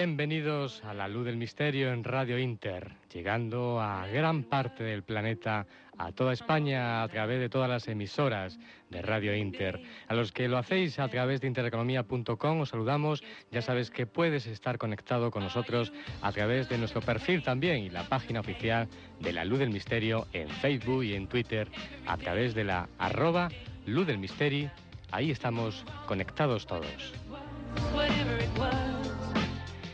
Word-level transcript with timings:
Bienvenidos 0.00 0.82
a 0.84 0.94
la 0.94 1.08
luz 1.08 1.26
del 1.26 1.36
misterio 1.36 1.92
en 1.92 2.04
Radio 2.04 2.38
Inter, 2.38 2.92
llegando 3.12 3.82
a 3.82 4.06
gran 4.06 4.44
parte 4.44 4.82
del 4.82 5.02
planeta, 5.02 5.66
a 5.98 6.10
toda 6.12 6.32
España 6.32 7.02
a 7.02 7.08
través 7.08 7.38
de 7.38 7.50
todas 7.50 7.68
las 7.68 7.86
emisoras 7.86 8.58
de 8.88 9.02
Radio 9.02 9.36
Inter. 9.36 9.78
A 10.08 10.14
los 10.14 10.32
que 10.32 10.48
lo 10.48 10.56
hacéis 10.56 10.98
a 10.98 11.08
través 11.08 11.42
de 11.42 11.48
intereconomía.com 11.48 12.60
os 12.60 12.70
saludamos, 12.70 13.22
ya 13.50 13.60
sabes 13.60 13.90
que 13.90 14.06
puedes 14.06 14.46
estar 14.46 14.78
conectado 14.78 15.30
con 15.30 15.42
nosotros 15.42 15.92
a 16.22 16.32
través 16.32 16.70
de 16.70 16.78
nuestro 16.78 17.02
perfil 17.02 17.42
también 17.42 17.82
y 17.82 17.90
la 17.90 18.04
página 18.04 18.40
oficial 18.40 18.88
de 19.20 19.34
la 19.34 19.44
luz 19.44 19.58
del 19.58 19.68
misterio 19.68 20.26
en 20.32 20.48
Facebook 20.48 21.04
y 21.04 21.12
en 21.12 21.26
Twitter 21.26 21.68
a 22.06 22.16
través 22.16 22.54
de 22.54 22.64
la 22.64 22.88
arroba 22.98 23.50
luz 23.84 24.06
del 24.06 24.16
misterio. 24.16 24.70
Ahí 25.10 25.30
estamos 25.30 25.84
conectados 26.06 26.66
todos. 26.66 27.12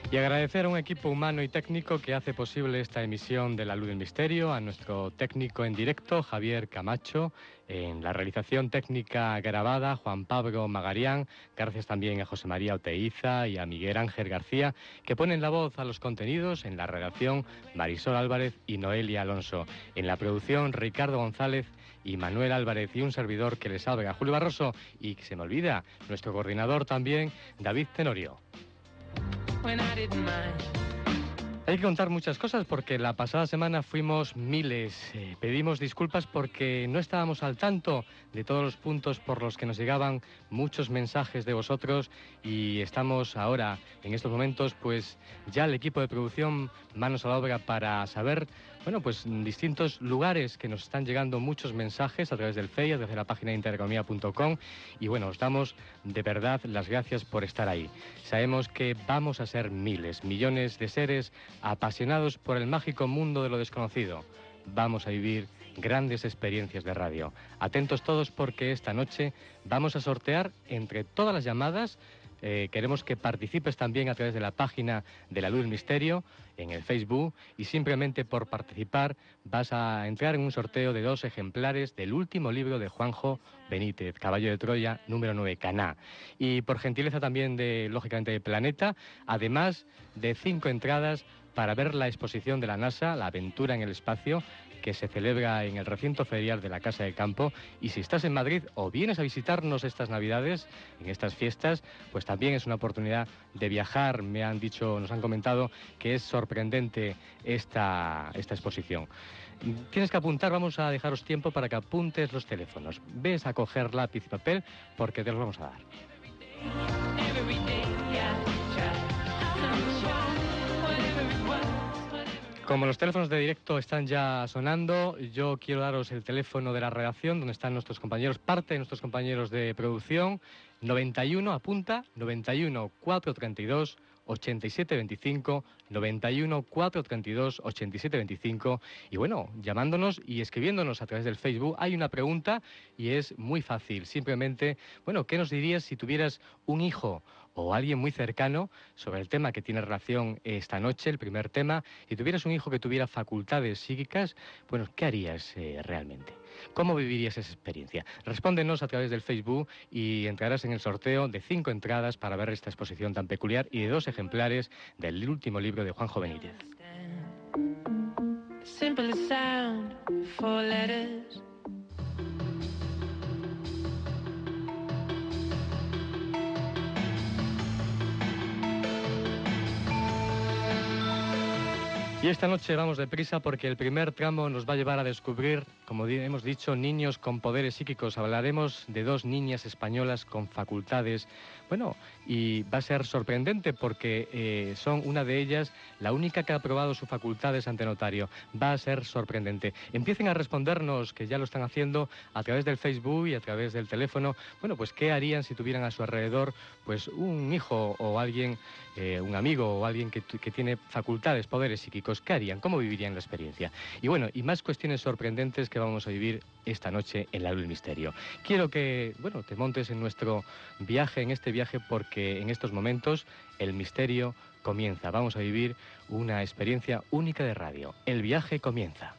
Y 0.09 0.19
agradecer 0.19 0.65
a 0.65 0.69
un 0.69 0.79
equipo 0.79 1.09
humano 1.09 1.43
y 1.43 1.49
técnico 1.49 1.99
que 1.99 2.15
hace 2.15 2.33
posible 2.33 2.81
esta 2.81 3.03
emisión 3.03 3.57
de 3.57 3.65
La 3.65 3.75
Luz 3.75 3.89
del 3.89 3.97
Misterio, 3.97 4.53
a 4.53 4.61
nuestro 4.61 5.11
técnico 5.11 5.65
en 5.65 5.75
directo, 5.75 6.23
Javier 6.23 6.69
Camacho, 6.69 7.33
en 7.67 8.05
la 8.05 8.13
realización 8.13 8.71
técnica 8.71 9.39
grabada, 9.41 9.97
Juan 9.97 10.25
Pablo 10.25 10.69
Magarián, 10.69 11.27
gracias 11.57 11.87
también 11.87 12.21
a 12.21 12.25
José 12.25 12.47
María 12.47 12.75
Oteiza 12.75 13.49
y 13.49 13.59
a 13.59 13.67
Miguel 13.67 13.97
Ángel 13.97 14.29
García, 14.29 14.77
que 15.05 15.17
ponen 15.17 15.41
la 15.41 15.51
voz 15.51 15.77
a 15.77 15.85
los 15.85 15.99
contenidos 15.99 16.65
en 16.65 16.77
la 16.77 16.87
redacción 16.87 17.45
Marisol 17.75 18.15
Álvarez 18.15 18.55
y 18.69 18.79
Noelia 18.79 19.23
Alonso, 19.23 19.67
en 19.97 20.07
la 20.07 20.17
producción 20.17 20.73
Ricardo 20.73 21.19
González 21.19 21.67
y 22.05 22.17
Manuel 22.17 22.53
Álvarez 22.53 22.95
y 22.95 23.03
un 23.03 23.11
servidor 23.11 23.59
que 23.59 23.69
les 23.69 23.89
habla, 23.89 24.15
Julio 24.15 24.33
Barroso, 24.33 24.73
y 25.01 25.17
que 25.17 25.25
se 25.25 25.35
me 25.35 25.43
olvida, 25.43 25.83
nuestro 26.09 26.33
coordinador 26.33 26.85
también, 26.85 27.33
David 27.59 27.89
Tenorio. 27.97 28.39
Hay 31.67 31.79
que 31.79 31.83
contar 31.83 32.09
muchas 32.11 32.39
cosas 32.39 32.65
porque 32.65 32.97
la 32.97 33.15
pasada 33.15 33.49
semana 33.49 33.83
fuimos 33.83 34.37
miles. 34.37 35.11
Eh, 35.15 35.35
pedimos 35.41 35.81
disculpas 35.81 36.25
porque 36.25 36.87
no 36.89 37.01
estábamos 37.01 37.43
al 37.43 37.57
tanto 37.57 38.05
de 38.33 38.45
todos 38.45 38.63
los 38.63 38.77
puntos 38.77 39.19
por 39.19 39.43
los 39.43 39.57
que 39.57 39.67
nos 39.67 39.77
llegaban 39.77 40.23
muchos 40.49 40.89
mensajes 40.91 41.45
de 41.45 41.55
vosotros 41.55 42.13
y 42.45 42.81
estamos 42.83 43.37
ahora 43.37 43.79
en 44.05 44.15
estos 44.15 44.31
momentos, 44.31 44.75
pues 44.75 45.19
ya 45.51 45.65
el 45.65 45.75
equipo 45.75 46.01
de 46.01 46.07
producción 46.07 46.71
manos 46.95 47.25
a 47.25 47.31
la 47.31 47.39
obra 47.39 47.59
para 47.59 48.07
saber, 48.07 48.47
bueno, 48.87 49.01
pues 49.01 49.25
distintos 49.27 50.01
lugares 50.01 50.57
que 50.57 50.69
nos 50.69 50.85
están 50.85 51.05
llegando 51.05 51.41
muchos 51.41 51.73
mensajes 51.73 52.31
a 52.31 52.37
través 52.37 52.55
del 52.55 52.69
FEI, 52.69 52.97
desde 52.97 53.17
la 53.17 53.25
página 53.25 53.51
de 53.51 53.57
intereconomía.com 53.57 54.59
y 55.01 55.09
bueno, 55.09 55.27
os 55.27 55.41
damos 55.41 55.75
de 56.05 56.23
verdad 56.23 56.61
las 56.63 56.89
gracias 56.89 57.25
por 57.25 57.43
estar 57.43 57.69
ahí. 57.69 57.91
Sabemos 58.23 58.69
que 58.69 58.95
vamos 59.09 59.41
a 59.41 59.47
ser 59.47 59.73
miles, 59.73 60.23
millones 60.23 60.79
de 60.79 60.87
seres 60.87 61.33
apasionados 61.63 62.39
por 62.39 62.59
el 62.59 62.69
mágico 62.69 63.09
mundo 63.09 63.43
de 63.43 63.49
lo 63.49 63.59
desconocido. 63.59 64.25
Vamos 64.67 65.09
a 65.09 65.11
vivir 65.11 65.49
grandes 65.77 66.25
experiencias 66.25 66.85
de 66.85 66.95
radio. 66.95 67.33
Atentos 67.59 68.03
todos 68.03 68.31
porque 68.31 68.71
esta 68.71 68.93
noche 68.93 69.33
vamos 69.65 69.97
a 69.97 70.01
sortear 70.01 70.53
entre 70.69 71.03
todas 71.03 71.35
las 71.35 71.43
llamadas. 71.43 71.99
Eh, 72.43 72.69
queremos 72.71 73.05
que 73.05 73.17
participes 73.17 73.77
también 73.77 74.09
a 74.09 74.15
través 74.15 74.35
de 74.35 74.41
la 74.41 74.51
página 74.51 75.05
de 75.31 75.41
la 75.41 75.51
Luz 75.51 75.67
Misterio 75.67 76.25
en 76.57 76.71
el 76.71 76.83
Facebook 76.83 77.35
y 77.57 77.65
simplemente 77.65 78.25
por 78.25 78.47
participar 78.47 79.17
vas 79.45 79.73
a 79.73 80.07
entrar 80.07 80.35
en 80.35 80.43
un 80.43 80.53
sorteo 80.53 80.93
de 80.93 81.03
dos 81.03 81.25
ejemplares 81.25 81.97
del 81.97 82.13
último 82.13 82.53
libro 82.53 82.79
de 82.79 82.89
Juanjo 82.89 83.41
Benítez, 83.71 84.19
Caballo 84.19 84.51
de 84.51 84.59
Troya, 84.59 85.01
número 85.07 85.35
9, 85.35 85.57
Caná. 85.57 85.97
Y 86.39 86.63
por 86.63 86.79
gentileza 86.79 87.21
también 87.21 87.57
de, 87.57 87.89
lógicamente, 87.91 88.31
de 88.31 88.41
Planeta, 88.41 88.97
además 89.27 89.87
de 90.15 90.35
cinco 90.35 90.69
entradas 90.69 91.25
para 91.55 91.75
ver 91.75 91.95
la 91.95 92.07
exposición 92.07 92.61
de 92.61 92.67
la 92.67 92.77
NASA, 92.77 93.17
La 93.17 93.27
aventura 93.27 93.75
en 93.75 93.81
el 93.81 93.91
espacio, 93.91 94.43
que 94.83 94.95
se 94.95 95.09
celebra 95.09 95.65
en 95.65 95.77
el 95.77 95.87
recinto 95.87 96.25
ferial 96.25 96.61
de 96.61 96.69
la 96.69 96.81
Casa 96.81 97.05
de 97.05 97.15
Campo. 97.15 97.53
Y 97.81 97.91
si 97.91 98.01
estás 98.01 98.25
en 98.25 98.33
Madrid 98.33 98.63
o 98.75 98.91
vienes 98.91 99.19
a 99.19 99.23
visitarnos 99.23 99.85
estas 99.85 100.11
Navidades, 100.11 100.67
en 101.01 101.09
estas 101.09 101.35
fiestas, 101.35 101.83
pues 102.13 102.25
también 102.25 102.55
es 102.55 102.67
una 102.67 102.77
oportunidad 102.77 103.29
de 103.55 103.69
viajar. 103.69 104.23
Me 104.23 104.45
han 104.45 104.61
dicho, 104.61 105.01
nos 105.01 105.11
han 105.11 105.21
comentado 105.21 105.71
que 105.99 106.15
es 106.15 106.23
sorprendente 106.23 107.17
esta, 107.45 108.31
esta 108.35 108.55
exposición. 108.55 109.09
Tienes 109.91 110.11
que 110.11 110.17
apuntar, 110.17 110.53
vamos 110.53 110.79
a 110.79 110.91
dejaros 110.91 111.25
tiempo 111.25 111.51
para 111.51 111.69
que 111.69 111.77
apuntes 111.77 112.33
los 112.33 112.47
teléfonos. 112.47 113.01
Ves 113.15 113.47
a 113.47 113.55
coger 113.55 113.95
lápiz 113.95 114.25
y 114.27 114.29
papel 114.29 114.63
porque 114.97 115.25
te 115.25 115.31
los 115.31 115.41
vamos 115.41 115.59
a 115.59 115.71
dar. 115.71 115.81
Como 122.67 122.85
los 122.85 122.99
teléfonos 122.99 123.29
de 123.29 123.39
directo 123.39 123.79
están 123.79 124.09
ya 124.09 124.45
sonando, 124.49 125.17
yo 125.19 125.57
quiero 125.57 125.83
daros 125.83 126.11
el 126.11 126.25
teléfono 126.25 126.73
de 126.73 126.81
la 126.81 126.91
redacción 126.91 127.39
donde 127.39 127.53
están 127.53 127.73
nuestros 127.75 128.01
compañeros, 128.01 128.41
parte 128.41 128.75
de 128.75 128.79
nuestros 128.79 129.01
compañeros 129.01 129.51
de 129.51 129.73
producción, 129.77 130.41
91, 130.81 131.53
apunta, 131.53 132.05
91 132.17 132.91
432 133.01 133.97
8725, 134.25 135.65
91 135.91 136.63
432 136.63 137.61
8725 137.63 138.81
y 139.11 139.17
bueno, 139.17 139.49
llamándonos 139.63 140.21
y 140.27 140.41
escribiéndonos 140.41 141.03
a 141.03 141.07
través 141.07 141.25
del 141.25 141.37
Facebook. 141.37 141.77
Hay 141.79 141.95
una 141.95 142.09
pregunta 142.09 142.63
y 142.99 143.11
es 143.11 143.39
muy 143.39 143.63
fácil, 143.63 144.07
simplemente, 144.07 144.77
bueno, 145.05 145.25
¿qué 145.25 145.39
nos 145.39 145.51
dirías 145.51 145.85
si 145.85 145.95
tuvieras 145.95 146.41
un 146.67 146.81
hijo 146.81 147.23
o 147.57 147.75
alguien 147.75 147.99
muy 147.99 148.13
cercano 148.13 148.71
sobre 148.95 149.21
el 149.21 149.29
tema 149.29 149.51
que 149.51 149.63
tiene 149.63 149.81
relación 149.81 150.39
esta 150.45 150.79
noche, 150.79 151.11
el 151.11 151.19
primer 151.19 151.49
tema, 151.49 151.83
si 152.09 152.15
tuvieras 152.15 152.47
un 152.47 152.53
hijo 152.53 152.71
que 152.71 152.79
tuviera 152.79 153.07
facultades 153.07 153.81
psíquicas, 153.81 154.37
bueno, 154.71 154.87
¿qué 154.95 155.07
harías 155.07 155.57
eh, 155.57 155.81
realmente? 155.83 156.33
¿Cómo 156.75 156.95
vivirías 156.95 157.37
esa 157.37 157.53
experiencia? 157.53 158.05
Respóndenos 158.25 158.83
a 158.83 158.89
través 158.89 159.11
del 159.11 159.23
Facebook 159.23 159.69
y 159.91 160.27
entrarás 160.27 160.65
en 160.65 160.73
el 160.73 160.81
sorteo 160.81 161.29
de 161.29 161.41
cinco 161.41 161.71
entradas 161.71 162.17
para 162.17 162.37
ver 162.37 162.51
esta 162.51 162.71
exposición 162.71 163.15
tan 163.15 163.27
peculiar 163.27 163.67
y 163.71 163.83
de 163.83 163.89
dos 163.89 164.07
ejemplares 164.09 164.71
del 164.99 165.29
último 165.29 165.61
libro 165.61 165.85
de 165.85 165.91
Juanjo 165.91 166.21
Benítez. 166.21 166.55
The 168.67 168.67
simplest 168.67 169.29
sound, 169.29 169.95
four 170.37 170.63
letters. 170.63 171.46
Y 182.27 182.29
esta 182.29 182.49
noche 182.49 182.75
vamos 182.75 182.99
deprisa 182.99 183.39
porque 183.39 183.69
el 183.69 183.77
primer 183.77 184.11
tramo 184.11 184.49
nos 184.51 184.69
va 184.69 184.73
a 184.73 184.77
llevar 184.77 184.99
a 184.99 185.05
descubrir, 185.05 185.63
como 185.85 186.09
hemos 186.09 186.43
dicho, 186.43 186.75
niños 186.75 187.19
con 187.19 187.39
poderes 187.39 187.77
psíquicos. 187.77 188.19
Hablaremos 188.19 188.85
de 188.89 189.05
dos 189.05 189.25
niñas 189.25 189.65
españolas 189.65 190.25
con 190.25 190.49
facultades. 190.49 191.29
Bueno, 191.69 191.95
y 192.27 192.65
va 192.65 192.79
a 192.79 192.83
ser 192.83 193.07
sorprendente 193.07 193.73
porque 193.73 194.29
eh, 194.33 194.75
son 194.77 195.03
una 195.05 195.23
de 195.23 195.39
ellas 195.39 195.73
la 196.01 196.13
única 196.13 196.43
que 196.43 196.53
ha 196.53 196.57
aprobado 196.57 196.95
sus 196.95 197.09
facultades 197.09 197.69
ante 197.69 197.85
notario. 197.85 198.29
Va 198.61 198.73
a 198.73 198.79
ser 198.79 199.05
sorprendente. 199.05 199.73
Empiecen 199.93 200.27
a 200.27 200.35
respondernos, 200.35 201.13
que 201.13 201.29
ya 201.29 201.39
lo 201.39 201.45
están 201.45 201.63
haciendo, 201.63 202.09
a 202.35 202.43
través 202.43 202.65
del 202.65 202.77
Facebook 202.77 203.29
y 203.29 203.35
a 203.35 203.41
través 203.41 203.73
del 203.73 203.87
teléfono. 203.87 204.35
Bueno, 204.61 204.75
pues 204.75 204.93
qué 204.93 205.13
harían 205.13 205.45
si 205.45 205.55
tuvieran 205.55 205.85
a 205.85 205.93
su 205.93 206.03
alrededor 206.03 206.55
pues 206.85 207.09
un 207.09 207.53
hijo 207.53 207.97
o 207.99 208.19
alguien, 208.19 208.59
eh, 208.97 209.21
un 209.21 209.35
amigo 209.35 209.79
o 209.79 209.85
alguien 209.85 210.11
que, 210.11 210.23
que 210.23 210.51
tiene 210.51 210.77
facultades, 210.77 211.47
poderes 211.47 211.81
psíquicos. 211.81 212.16
¿Cómo 212.61 212.79
vivirían 212.79 213.15
la 213.15 213.21
experiencia? 213.21 213.73
Y 214.03 214.09
bueno, 214.09 214.29
y 214.33 214.43
más 214.43 214.63
cuestiones 214.63 215.01
sorprendentes 215.01 215.69
que 215.69 215.79
vamos 215.79 216.07
a 216.07 216.11
vivir 216.11 216.43
esta 216.65 216.91
noche 216.91 217.29
en 217.33 217.43
la 217.43 217.53
Luz 217.53 217.61
del 217.61 217.69
Misterio. 217.69 218.15
Quiero 218.45 218.69
que, 218.69 219.15
bueno, 219.19 219.43
te 219.43 219.57
montes 219.57 219.91
en 219.91 220.01
nuestro 220.01 220.45
viaje, 220.79 221.23
en 221.23 221.31
este 221.31 221.53
viaje, 221.53 221.79
porque 221.81 222.41
en 222.41 222.51
estos 222.51 222.73
momentos 222.73 223.27
el 223.59 223.73
misterio 223.73 224.35
comienza. 224.63 225.11
Vamos 225.11 225.37
a 225.37 225.41
vivir 225.41 225.77
una 226.09 226.43
experiencia 226.43 227.03
única 227.11 227.45
de 227.45 227.55
radio. 227.55 227.95
El 228.05 228.23
viaje 228.23 228.61
comienza. 228.61 229.15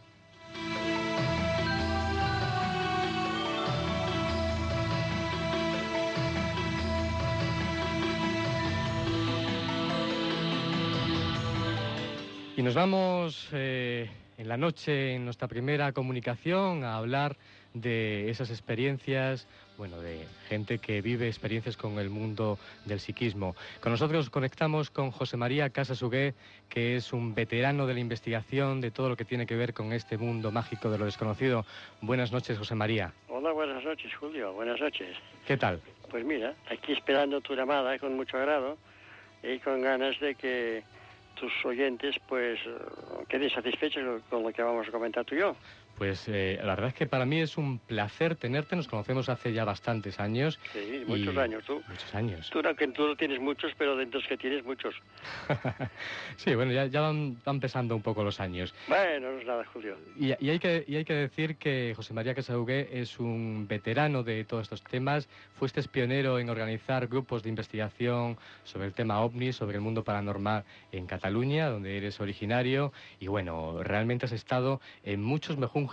Nos 12.68 12.75
vamos 12.75 13.48
eh, 13.54 14.10
en 14.38 14.50
la 14.50 14.58
noche, 14.58 15.14
en 15.14 15.24
nuestra 15.24 15.48
primera 15.48 15.94
comunicación, 15.94 16.84
a 16.84 16.98
hablar 16.98 17.38
de 17.74 18.30
esas 18.30 18.50
experiencias, 18.50 19.48
bueno, 19.78 20.02
de 20.02 20.28
gente 20.50 20.78
que 20.78 21.02
vive 21.02 21.28
experiencias 21.28 21.78
con 21.78 21.98
el 21.98 22.10
mundo 22.10 22.60
del 22.84 23.00
psiquismo. 23.00 23.56
Con 23.80 23.94
nosotros 23.94 24.30
conectamos 24.30 24.90
con 24.90 25.12
José 25.12 25.38
María 25.38 25.69
Casasugué, 25.69 26.34
que 26.68 26.98
es 26.98 27.14
un 27.14 27.34
veterano 27.34 27.88
de 27.88 27.94
la 27.94 28.02
investigación 28.02 28.81
de 28.81 28.92
todo 28.92 29.08
lo 29.08 29.16
que 29.16 29.24
tiene 29.24 29.46
que 29.46 29.56
ver 29.56 29.74
con 29.74 29.94
este 29.94 30.18
mundo 30.18 30.52
mágico 30.52 30.90
de 30.90 30.98
lo 30.98 31.06
desconocido. 31.06 31.66
Buenas 32.02 32.34
noches, 32.34 32.58
José 32.58 32.75
María. 32.75 33.13
Hola, 33.30 33.54
buenas 33.54 33.81
noches, 33.81 34.13
Julio. 34.13 34.52
Buenas 34.52 34.81
noches. 34.81 35.16
¿Qué 35.48 35.56
tal? 35.56 35.80
Pues 36.10 36.25
mira, 36.25 36.54
aquí 36.70 36.92
esperando 36.92 37.40
tu 37.40 37.56
llamada 37.56 37.98
con 37.98 38.18
mucho 38.18 38.36
agrado 38.36 38.78
y 39.42 39.58
con 39.60 39.81
ganas 39.81 40.20
de 40.20 40.36
que 40.36 40.84
tus 41.39 41.54
oyentes 41.66 42.15
pues 42.27 42.60
eh, 42.65 42.72
queden 43.27 43.50
satisfechos 43.50 44.22
con 44.29 44.44
lo 44.44 44.51
que 44.51 44.62
vamos 44.62 44.88
a 44.88 44.91
comentar 44.91 45.25
tú 45.25 45.36
y 45.36 45.39
yo. 45.39 45.56
Pues 45.98 46.25
eh, 46.27 46.60
la 46.62 46.75
verdad 46.75 46.89
es 46.89 46.94
que 46.94 47.08
para 47.08 47.25
mí 47.25 47.39
es 47.39 47.58
un 47.58 47.80
placer 47.80 48.36
tenerte. 48.36 48.75
Nos 48.75 48.88
conocemos 48.88 49.30
hace 49.30 49.51
ya 49.51 49.66
bastantes 49.66 50.20
años. 50.20 50.60
Sí, 50.72 51.04
muchos 51.08 51.34
Y- 51.34 51.39
años 51.39 51.63
tú. 51.66 51.82
Muchos 51.88 52.13
años. 52.13 52.50
Tú, 52.51 52.62
aunque 52.63 52.88
tú 52.89 53.08
no 53.08 53.16
tienes 53.16 53.39
muchos, 53.39 53.72
pero 53.80 53.96
dentro 53.96 54.20
que 54.27 54.38
tienes 54.38 54.63
muchos. 54.63 54.94
sí, 56.38 56.54
bueno, 56.54 56.72
ya, 56.72 56.86
ya 56.86 57.01
van, 57.01 57.42
van 57.44 57.60
pesando 57.60 57.96
un 57.96 58.04
poco 58.04 58.24
los 58.24 58.39
años. 58.39 58.75
Bueno, 58.88 59.32
no 59.32 59.39
es 59.39 59.48
nada, 59.48 59.66
Julio. 59.74 59.98
Y, 60.20 60.27
y 60.46 60.50
hay 60.51 60.60
que, 60.60 60.86
y 60.88 60.98
hay 60.98 61.06
que 61.06 61.13
decir 61.16 61.56
que 61.56 61.94
José 61.96 62.13
María 62.13 62.36
Casahugué 62.36 62.89
es 63.01 63.20
un 63.20 63.66
veterano 63.68 64.22
de 64.22 64.44
todos 64.44 64.63
estos 64.63 64.84
temas. 64.84 65.27
Fuiste 65.58 65.82
pionero 65.88 66.38
en 66.38 66.50
organizar 66.50 67.08
grupos 67.08 67.42
de 67.44 67.50
investigación 67.50 68.38
sobre 68.66 68.86
el 68.86 68.94
tema 68.94 69.22
ovni, 69.22 69.51
sobre 69.54 69.77
el 69.77 69.82
mundo 69.82 70.04
paranormal 70.04 70.63
en 70.92 71.08
Cataluña, 71.08 71.70
donde 71.70 71.98
eres 71.98 72.20
originario. 72.20 72.94
Y 73.20 73.27
bueno, 73.27 73.82
realmente 73.82 74.25
has 74.27 74.32
estado 74.32 74.80
en 75.04 75.24
muchos 75.24 75.58
mejunjes 75.58 75.87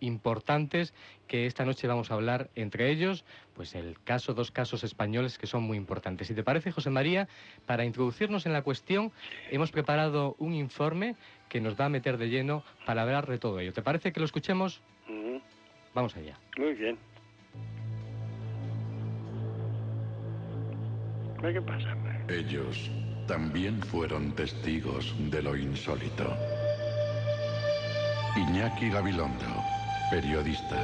importantes 0.00 0.94
que 1.26 1.46
esta 1.46 1.64
noche 1.64 1.86
vamos 1.86 2.10
a 2.10 2.14
hablar. 2.14 2.50
Entre 2.54 2.90
ellos, 2.90 3.24
pues 3.54 3.74
el 3.74 3.98
caso, 4.02 4.34
dos 4.34 4.50
casos 4.50 4.84
españoles 4.84 5.38
que 5.38 5.46
son 5.46 5.62
muy 5.62 5.76
importantes. 5.76 6.28
Si 6.28 6.34
te 6.34 6.42
parece, 6.42 6.72
José 6.72 6.90
María, 6.90 7.28
para 7.66 7.84
introducirnos 7.84 8.46
en 8.46 8.52
la 8.52 8.62
cuestión, 8.62 9.12
hemos 9.50 9.70
preparado 9.70 10.36
un 10.38 10.54
informe 10.54 11.16
que 11.48 11.60
nos 11.60 11.78
va 11.78 11.86
a 11.86 11.88
meter 11.88 12.16
de 12.18 12.28
lleno 12.28 12.62
para 12.86 13.02
hablar 13.02 13.26
de 13.26 13.38
todo 13.38 13.60
ello. 13.60 13.72
¿Te 13.72 13.82
parece 13.82 14.12
que 14.12 14.20
lo 14.20 14.26
escuchemos? 14.26 14.80
Ujú, 15.08 15.40
Vamos 15.94 16.16
allá. 16.16 16.38
Muy 16.56 16.74
bien. 16.74 16.98
¿Qué 21.40 21.62
pasa? 21.62 21.88
Ellos 22.28 22.90
también 23.26 23.82
fueron 23.82 24.32
testigos 24.34 25.14
de 25.30 25.42
lo 25.42 25.56
insólito. 25.56 26.36
Iñaki 28.40 28.88
Gabilondo, 28.88 29.52
periodista. 30.10 30.76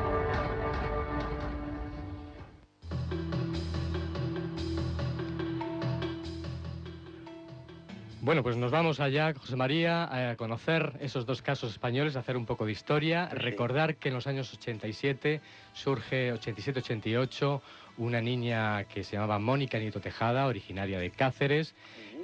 Bueno, 8.26 8.42
pues 8.42 8.58
nos 8.58 8.72
vamos 8.72 9.00
allá, 9.00 9.36
José 9.36 9.56
María, 9.56 10.32
a 10.32 10.36
conocer 10.36 10.94
esos 11.00 11.28
dos 11.28 11.44
casos 11.44 11.74
españoles, 11.74 12.16
a 12.16 12.22
hacer 12.22 12.38
un 12.38 12.48
poco 12.48 12.66
de 12.66 12.72
historia, 12.72 13.30
recordar 13.30 13.98
que 13.98 14.08
en 14.08 14.16
los 14.16 14.26
años 14.26 14.52
87 14.52 15.42
surge 15.74 16.34
87-88 16.34 17.62
una 17.98 18.22
niña 18.22 18.86
que 18.86 19.04
se 19.04 19.14
llamaba 19.14 19.38
Mónica 19.38 19.78
Nieto 19.78 20.00
Tejada, 20.00 20.48
originaria 20.48 20.98
de 20.98 21.12
Cáceres, 21.12 21.76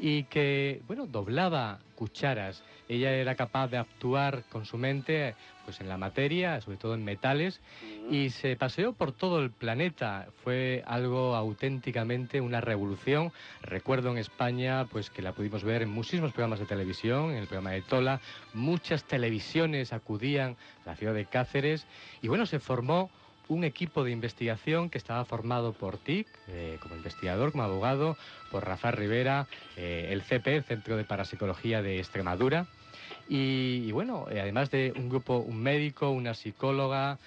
y 0.02 0.24
que, 0.24 0.82
bueno, 0.88 1.06
doblaba 1.06 1.80
cucharas. 1.94 2.64
Ella 2.90 3.12
era 3.12 3.36
capaz 3.36 3.68
de 3.68 3.78
actuar 3.78 4.44
con 4.50 4.66
su 4.66 4.78
mente 4.78 5.36
pues 5.64 5.80
en 5.80 5.88
la 5.88 5.98
materia, 5.98 6.60
sobre 6.60 6.78
todo 6.78 6.96
en 6.96 7.06
metales, 7.06 7.62
y 8.10 8.32
se 8.32 8.56
paseó 8.56 8.94
por 8.94 9.12
todo 9.12 9.40
el 9.40 9.52
planeta. 9.52 10.28
Fue 10.44 10.84
algo 10.88 11.36
auténticamente 11.36 12.42
una 12.42 12.60
revolución. 12.60 13.32
Recuerdo 13.62 14.10
en 14.10 14.18
España 14.18 14.88
pues 14.92 15.12
que 15.12 15.22
la 15.22 15.34
pudimos 15.34 15.64
ver 15.64 15.84
en 15.84 15.90
muchísimos 15.90 16.34
programas 16.34 16.60
de 16.60 16.66
televisión, 16.66 17.30
en 17.30 17.38
el 17.38 17.48
programa 17.48 17.72
de 17.72 17.84
Tola, 17.84 18.20
muchas 18.56 19.04
televisiones 19.04 19.94
acudían 19.94 20.58
a 20.84 20.90
la 20.90 20.96
ciudad 20.96 21.14
de 21.14 21.28
Cáceres 21.28 21.86
y 22.24 22.28
bueno, 22.28 22.48
se 22.48 22.60
formó 22.60 23.12
un 23.52 23.66
equipo 23.66 24.06
de 24.06 24.12
investigación 24.12 24.90
que 24.90 24.98
estaba 24.98 25.26
formado 25.26 25.74
por 25.74 25.98
TIC, 25.98 26.26
eh, 26.48 26.78
como 26.82 26.96
investigador, 26.96 27.52
como 27.52 27.66
abogado, 27.66 28.16
por 28.50 28.66
Rafael 28.66 28.96
Rivera, 28.96 29.46
eh, 29.76 30.08
el 30.12 30.22
CP, 30.22 30.56
el 30.56 30.64
Centro 30.64 30.96
de 30.96 31.04
Parapsicología 31.04 31.82
de 31.82 32.00
Extremadura, 32.00 32.66
y, 33.28 33.92
bueno, 33.92 34.28
eh, 34.30 34.40
además 34.40 34.72
de 34.72 34.94
un 34.96 35.10
grupo, 35.10 35.38
un 35.38 35.62
médico, 35.62 36.12
una 36.12 36.34
psicóloga, 36.34 37.18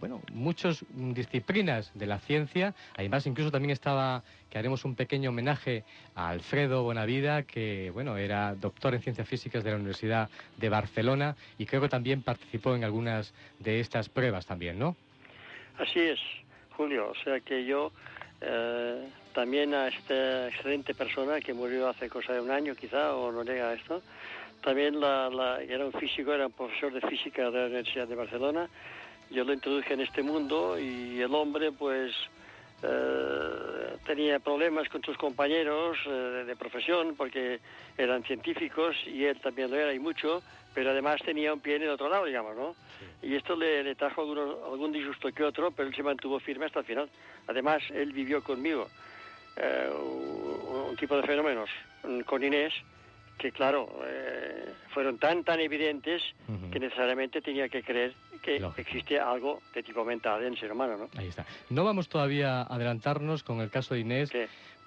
bueno, 0.00 0.22
muchas 0.32 0.84
disciplinas 0.94 1.90
de 1.94 2.06
la 2.06 2.18
ciencia. 2.18 2.74
Además, 2.96 3.26
incluso 3.26 3.50
también 3.50 3.70
estaba, 3.70 4.22
que 4.48 4.58
haremos 4.58 4.86
un 4.86 4.94
pequeño 4.94 5.30
homenaje 5.30 5.84
a 6.14 6.30
Alfredo 6.30 6.82
Bonavida, 6.82 7.42
que, 7.42 7.90
bueno, 7.92 8.16
era 8.16 8.54
doctor 8.54 8.94
en 8.94 9.02
ciencias 9.02 9.28
físicas 9.28 9.62
de 9.62 9.70
la 9.70 9.76
Universidad 9.76 10.30
de 10.56 10.68
Barcelona 10.70 11.36
y 11.58 11.66
creo 11.66 11.82
que 11.82 11.88
también 11.90 12.22
participó 12.22 12.74
en 12.74 12.84
algunas 12.84 13.34
de 13.58 13.80
estas 13.80 14.08
pruebas 14.08 14.46
también, 14.46 14.78
¿no? 14.78 14.96
Así 15.78 16.00
es, 16.00 16.20
Julio. 16.76 17.10
O 17.10 17.14
sea 17.24 17.40
que 17.40 17.64
yo 17.64 17.92
eh, 18.40 19.08
también 19.32 19.74
a 19.74 19.88
esta 19.88 20.48
excelente 20.48 20.94
persona 20.94 21.40
que 21.40 21.52
murió 21.54 21.88
hace 21.88 22.08
cosa 22.08 22.32
de 22.32 22.40
un 22.40 22.50
año 22.50 22.74
quizá, 22.74 23.14
o 23.16 23.32
no 23.32 23.42
llega 23.42 23.70
a 23.70 23.74
esto, 23.74 24.02
también 24.62 25.00
la, 25.00 25.28
la- 25.30 25.62
era 25.62 25.84
un 25.84 25.92
físico, 25.92 26.32
era 26.32 26.46
un 26.46 26.52
profesor 26.52 26.92
de 26.92 27.00
física 27.02 27.50
de 27.50 27.58
la 27.60 27.66
Universidad 27.66 28.06
de 28.08 28.14
Barcelona. 28.14 28.68
Yo 29.30 29.44
lo 29.44 29.52
introduje 29.52 29.94
en 29.94 30.00
este 30.00 30.22
mundo 30.22 30.78
y 30.78 31.20
el 31.20 31.34
hombre 31.34 31.72
pues 31.72 32.12
eh, 32.86 33.96
tenía 34.04 34.38
problemas 34.38 34.88
con 34.88 35.02
sus 35.02 35.16
compañeros 35.16 35.96
eh, 36.06 36.44
de 36.46 36.56
profesión 36.56 37.14
porque 37.16 37.60
eran 37.96 38.22
científicos 38.24 38.96
y 39.06 39.24
él 39.24 39.40
también 39.40 39.70
lo 39.70 39.76
era 39.76 39.92
y 39.94 39.98
mucho, 39.98 40.42
pero 40.74 40.90
además 40.90 41.20
tenía 41.24 41.52
un 41.54 41.60
pie 41.60 41.76
en 41.76 41.82
el 41.84 41.90
otro 41.90 42.08
lado, 42.08 42.24
digamos, 42.26 42.54
¿no? 42.56 42.76
Y 43.22 43.34
esto 43.36 43.56
le, 43.56 43.82
le 43.82 43.94
trajo 43.94 44.20
alguno- 44.22 44.64
algún 44.70 44.92
disgusto 44.92 45.32
que 45.32 45.44
otro, 45.44 45.70
pero 45.70 45.88
él 45.88 45.94
se 45.94 46.02
mantuvo 46.02 46.38
firme 46.40 46.66
hasta 46.66 46.80
el 46.80 46.84
final. 46.86 47.08
Además, 47.46 47.82
él 47.90 48.12
vivió 48.12 48.42
conmigo 48.42 48.90
eh, 49.56 49.88
un 49.94 50.44
un 50.84 50.96
tipo 50.96 51.16
de 51.16 51.22
fenómenos 51.26 51.68
mm, 52.04 52.20
con 52.20 52.42
Inés 52.44 52.72
que, 53.38 53.52
claro, 53.52 53.88
eh, 54.06 54.72
fueron 54.90 55.18
tan, 55.18 55.44
tan 55.44 55.60
evidentes 55.60 56.22
que 56.70 56.78
necesariamente 56.78 57.40
tenía 57.40 57.68
que 57.68 57.82
creer 57.82 58.14
que 58.42 58.60
existe 58.76 59.18
algo 59.18 59.62
de 59.74 59.82
tipo 59.82 60.04
mental 60.04 60.42
en 60.42 60.52
el 60.52 60.60
ser 60.60 60.72
humano, 60.72 60.96
¿no? 60.96 61.08
Ahí 61.18 61.28
está. 61.28 61.46
No 61.70 61.82
vamos 61.84 62.08
todavía 62.08 62.60
a 62.60 62.74
adelantarnos 62.74 63.42
con 63.42 63.60
el 63.60 63.70
caso 63.70 63.94
de 63.94 64.00
Inés. 64.00 64.30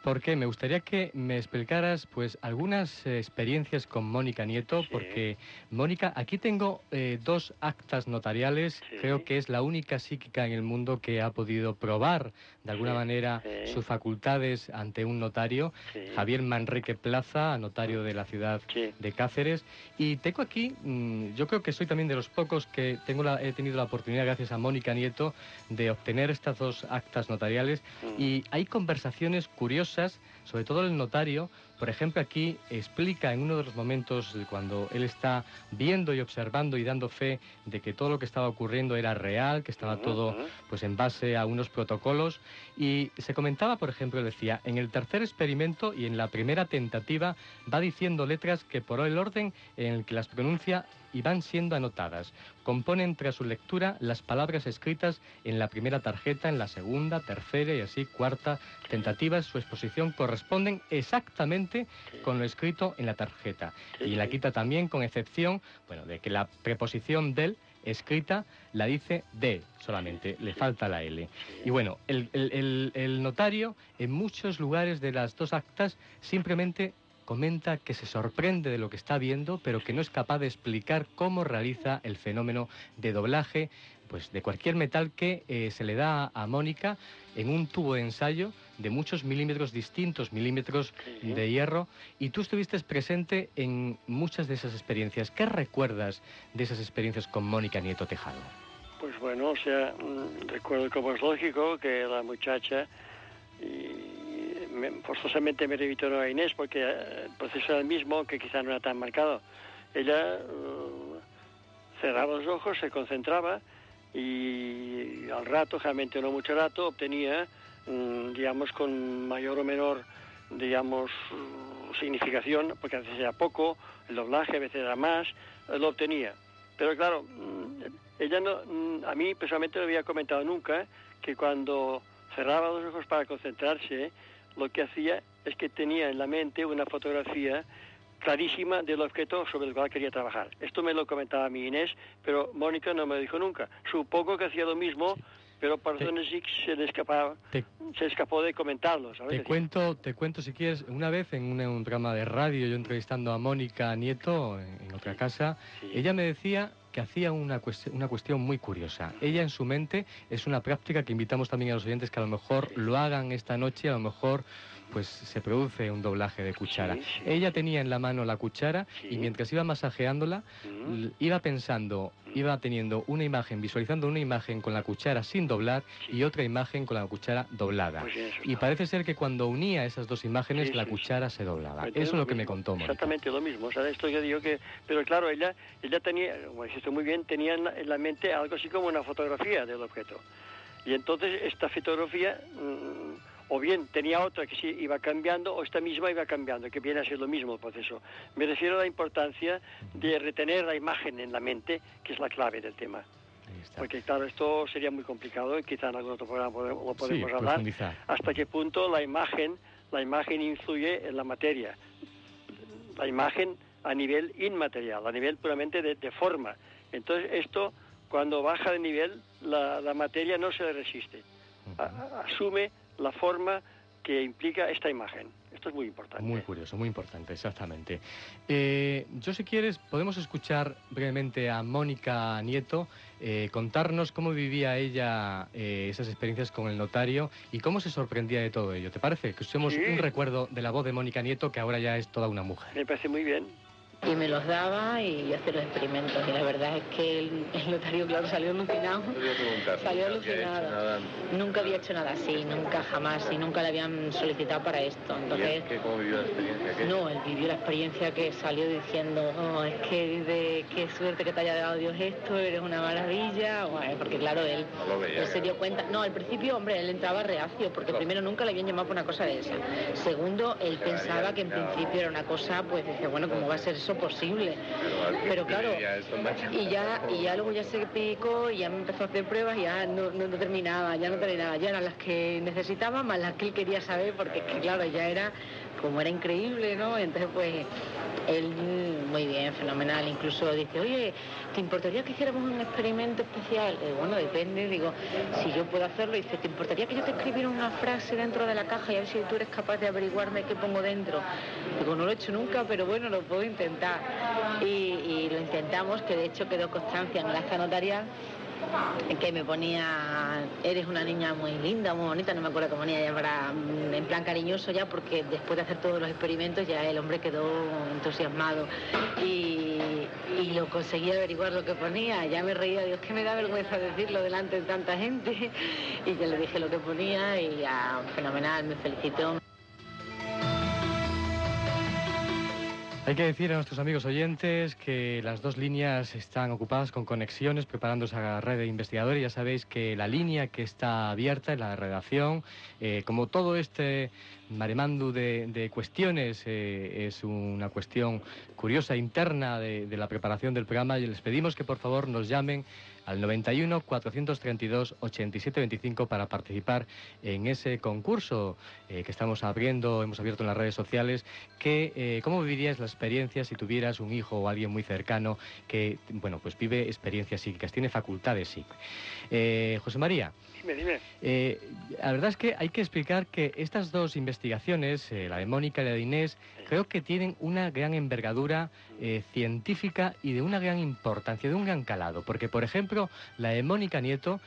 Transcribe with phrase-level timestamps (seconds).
[0.07, 5.35] Porque me gustaría que me explicaras pues algunas eh, experiencias con Mónica Nieto, porque
[5.69, 10.61] Mónica, aquí tengo eh, dos actas notariales, creo que es la única psíquica en el
[10.61, 12.31] mundo que ha podido probar
[12.63, 15.73] de alguna manera sus facultades ante un notario,
[16.15, 18.61] Javier Manrique Plaza, notario de la ciudad
[18.99, 19.65] de Cáceres,
[19.97, 23.41] y tengo aquí, mm, yo creo que soy también de los pocos que tengo la,
[23.41, 25.33] he tenido la oportunidad, gracias a Mónica Nieto,
[25.69, 28.21] de obtener estas dos actas notariales, Mm.
[28.21, 29.96] y hay conversaciones curiosas
[30.43, 31.49] sobre todo el notario,
[31.79, 36.77] por ejemplo, aquí explica en uno de los momentos cuando él está viendo y observando
[36.77, 40.35] y dando fe de que todo lo que estaba ocurriendo era real, que estaba todo
[40.69, 42.39] pues en base a unos protocolos.
[42.77, 47.35] Y se comentaba, por ejemplo, decía, en el tercer experimento y en la primera tentativa
[47.71, 50.85] va diciendo letras que por el orden en el que las pronuncia
[51.17, 52.31] y van siendo anotadas.
[52.63, 57.73] Componen tras su lectura las palabras escritas en la primera tarjeta, en la segunda, tercera
[57.73, 59.45] y así cuarta tentativas.
[59.47, 61.87] Su exposición corresponden exactamente
[62.23, 63.73] con lo escrito en la tarjeta.
[64.05, 69.23] Y la quita también con excepción, bueno, de que la preposición del escrita la dice
[69.33, 71.27] de solamente, le falta la L.
[71.65, 76.93] Y bueno, el, el- el- el notario en muchos lugares de las dos actas simplemente
[77.27, 80.47] comenta que se sorprende de lo que está viendo, pero que no es capaz de
[80.47, 83.69] explicar cómo realiza el fenómeno de doblaje
[84.07, 86.97] pues de cualquier metal que eh, se le da a Mónica
[87.35, 92.79] en un tubo de ensayo de muchos milímetros distintos, milímetros de hierro, y tú estuviste
[92.79, 95.29] presente en muchas de esas experiencias.
[95.29, 96.21] ¿Qué recuerdas
[96.53, 98.39] de esas experiencias con Mónica Nieto Tejado?
[99.01, 102.87] Pues bueno, o sea, mm, recuerdo como es lógico que la muchacha,
[103.61, 104.06] y
[105.03, 108.71] forzosamente me remito a Inés porque eh, el proceso era el mismo, que quizá no
[108.71, 109.41] era tan marcado.
[109.93, 111.19] Ella eh,
[112.01, 113.59] cerraba los ojos, se concentraba
[114.13, 117.47] y al rato, realmente no mucho rato, obtenía,
[117.85, 120.03] mm, digamos, con mayor o menor,
[120.49, 121.11] digamos,
[121.99, 123.77] significación, porque a veces era poco,
[124.09, 125.27] el doblaje a veces era más,
[125.69, 126.33] eh, lo obtenía.
[126.77, 127.83] Pero claro, mm,
[128.19, 130.85] ella no, mm, a mí personalmente no había comentado nunca
[131.21, 132.01] que cuando
[132.35, 134.11] cerraba los ojos para concentrarse,
[134.57, 137.63] lo que hacía es que tenía en la mente una fotografía
[138.19, 140.49] clarísima del objeto sobre el cual quería trabajar.
[140.59, 141.91] Esto me lo comentaba mí Inés,
[142.23, 143.69] pero Mónica no me lo dijo nunca.
[143.91, 145.15] Supongo que hacía lo mismo,
[145.59, 145.77] pero
[146.33, 147.63] X se le escapaba, Te-
[147.97, 149.37] se escapó de comentarlo, ¿sabes?
[149.39, 152.67] Te cuento, te cuento si quieres, una vez en un, en un programa de radio,
[152.67, 155.57] yo entrevistando a Mónica Nieto en, en otra casa,
[155.93, 159.13] ella me decía que hacía una, cuest- una cuestión muy curiosa.
[159.21, 162.23] Ella en su mente es una práctica que invitamos también a los oyentes que a
[162.23, 164.43] lo mejor lo hagan esta noche, a lo mejor
[164.91, 166.95] pues se produce un doblaje de cuchara.
[166.95, 170.43] Sí, sí, Ella tenía en la mano la cuchara y mientras iba masajeándola,
[171.19, 176.23] iba pensando, iba teniendo una imagen, visualizando una imagen con la cuchara sin doblar y
[176.23, 178.01] otra imagen con la cuchara doblada.
[178.01, 181.87] Pues y parece ser que cuando unía esas dos imágenes, la cuchara se doblaba.
[181.87, 182.93] Entonces, Eso es lo que me contó Mónica.
[182.93, 183.67] Exactamente lo mismo.
[183.67, 184.59] O sea, esto yo digo que...
[184.87, 188.33] Pero claro, ella, ella tenía, como dijiste muy bien, tenía en la, en la mente
[188.33, 190.19] algo así como una fotografía del objeto.
[190.85, 195.79] Y entonces esta fotografía, mm, o bien tenía otra que sí iba cambiando, o esta
[195.79, 198.01] misma iba cambiando, que viene a ser lo mismo el proceso.
[198.35, 199.61] Me refiero a la importancia
[199.93, 203.03] de retener la imagen en la mente, que es la clave del tema.
[203.77, 207.35] Porque claro, esto sería muy complicado y quizá en algún otro programa lo podemos Sí,
[207.35, 207.61] hablar.
[208.07, 209.55] Hasta qué punto la imagen,
[209.91, 211.77] la imagen influye en la materia.
[212.97, 216.55] La imagen a nivel inmaterial, a nivel puramente de, de forma.
[216.91, 217.71] Entonces esto,
[218.09, 221.21] cuando baja de nivel, la, la materia no se le resiste.
[221.77, 223.61] A- asume la forma
[224.03, 225.27] que implica esta imagen.
[225.53, 226.23] Esto es muy importante.
[226.23, 227.99] Muy curioso, muy importante, exactamente.
[228.47, 232.87] Eh, yo, si quieres, podemos escuchar brevemente a Mónica Nieto
[233.19, 238.39] eh, contarnos cómo vivía ella eh, esas experiencias con el notario y cómo se sorprendía
[238.41, 238.91] de todo ello.
[238.91, 239.33] ¿Te parece?
[239.33, 239.81] Que usemos Sí.
[239.89, 242.69] un recuerdo de la voz de Mónica Nieto, que ahora ya es toda una mujer.
[242.75, 243.45] Me parece muy bien.
[244.05, 246.15] Y me los daba y hacer los experimentos.
[246.27, 249.01] Y la verdad es que el, el notario, claro, salió alucinado.
[249.83, 250.99] Salió alucinado.
[251.33, 255.15] Nunca había hecho nada así, nunca jamás, y nunca le habían solicitado para esto.
[255.17, 256.73] Entonces, ¿Cómo vivió la experiencia?
[256.77, 256.85] ¿Qué?
[256.85, 261.33] no, él vivió la experiencia que salió diciendo, "Oh, es que de qué suerte que
[261.33, 265.21] te haya dado Dios esto, eres una maravilla, Bueno, porque claro, él, No lo veía,
[265.21, 268.51] él se dio cuenta, no, al principio, hombre, él entraba reacio, porque primero nunca le
[268.51, 269.55] habían llamado por una cosa de esa.
[269.95, 273.57] Segundo, él pensaba que en principio era una cosa, pues dice, bueno, ¿cómo va a
[273.57, 274.53] ser eso posible?
[275.29, 275.69] Pero claro,
[276.51, 279.57] y ya, y ya luego ya se picó y ya me empezó a hacer pruebas
[279.57, 283.19] y ya no, no, no terminaba, ya no terminaba, ya eran las que necesitaba más
[283.19, 285.31] las que él quería saber, porque claro, ya era
[285.81, 286.97] como era increíble, ¿no?
[286.97, 287.65] Entonces, pues,
[288.27, 288.53] él,
[289.09, 290.07] muy bien, fenomenal.
[290.07, 291.13] Incluso dice, oye,
[291.53, 293.77] ¿te importaría que hiciéramos un experimento especial?
[293.81, 294.91] Eh, bueno, depende, digo,
[295.41, 298.55] si yo puedo hacerlo, dice, ¿te importaría que yo te escribiera una frase dentro de
[298.55, 301.21] la caja y a ver si tú eres capaz de averiguarme qué pongo dentro?
[301.79, 303.99] Digo, no lo he hecho nunca, pero bueno, lo puedo intentar.
[304.61, 308.05] Y, lo intentamos, que de hecho quedó constancia en acta notarial
[309.19, 313.01] que me ponía, eres una niña muy linda, muy bonita, no me acuerdo cómo ponía
[313.01, 316.97] ya para, en plan cariñoso ya, porque después de hacer todos los experimentos ya el
[316.97, 317.45] hombre quedó
[317.91, 318.67] entusiasmado
[319.23, 320.07] y,
[320.53, 324.23] lo conseguí averiguar lo que ponía, ya me reía, Dios que me da vergüenza decirlo
[324.23, 325.31] delante de tanta gente
[326.05, 329.46] y ya le dije lo que ponía y ya fenomenal, me felicitó.
[333.07, 337.65] Hay que decir a nuestros amigos oyentes que las dos líneas están ocupadas con conexiones,
[337.65, 339.21] preparándose a la red de investigadores.
[339.21, 342.43] Ya sabéis que la línea que está abierta en la redacción,
[342.81, 344.11] eh, como todo este
[344.49, 348.21] maremandu de, cuestiones, eh, es una cuestión
[348.57, 352.27] curiosa interna de, de la preparación del programa, y les pedimos que por favor nos
[352.27, 352.65] llamen
[353.07, 356.85] al 91 432 8725 para participar
[357.23, 358.57] en ese concurso
[358.89, 361.25] eh, que estamos abriendo, hemos abierto en las redes sociales.
[361.57, 365.97] Que, eh, ¿Cómo vivirías la experiencia si tuvieras un hijo o alguien muy cercano que,
[366.09, 368.77] bueno, pues vive experiencias psíquicas, tiene facultades psíquicas?
[369.31, 370.33] Eh, José María.
[370.61, 370.99] Dime, dime.
[371.21, 371.59] Eh,
[372.01, 375.81] la verdad es que hay que explicar que estas dos investigaciones, eh, la de Mónica
[375.81, 380.59] y la de Inés, creo que tienen una gran envergadura eh, científica y de una
[380.59, 382.23] gran importancia, de un gran calado.
[382.23, 384.41] Porque, por ejemplo, la de Mónica Nieto,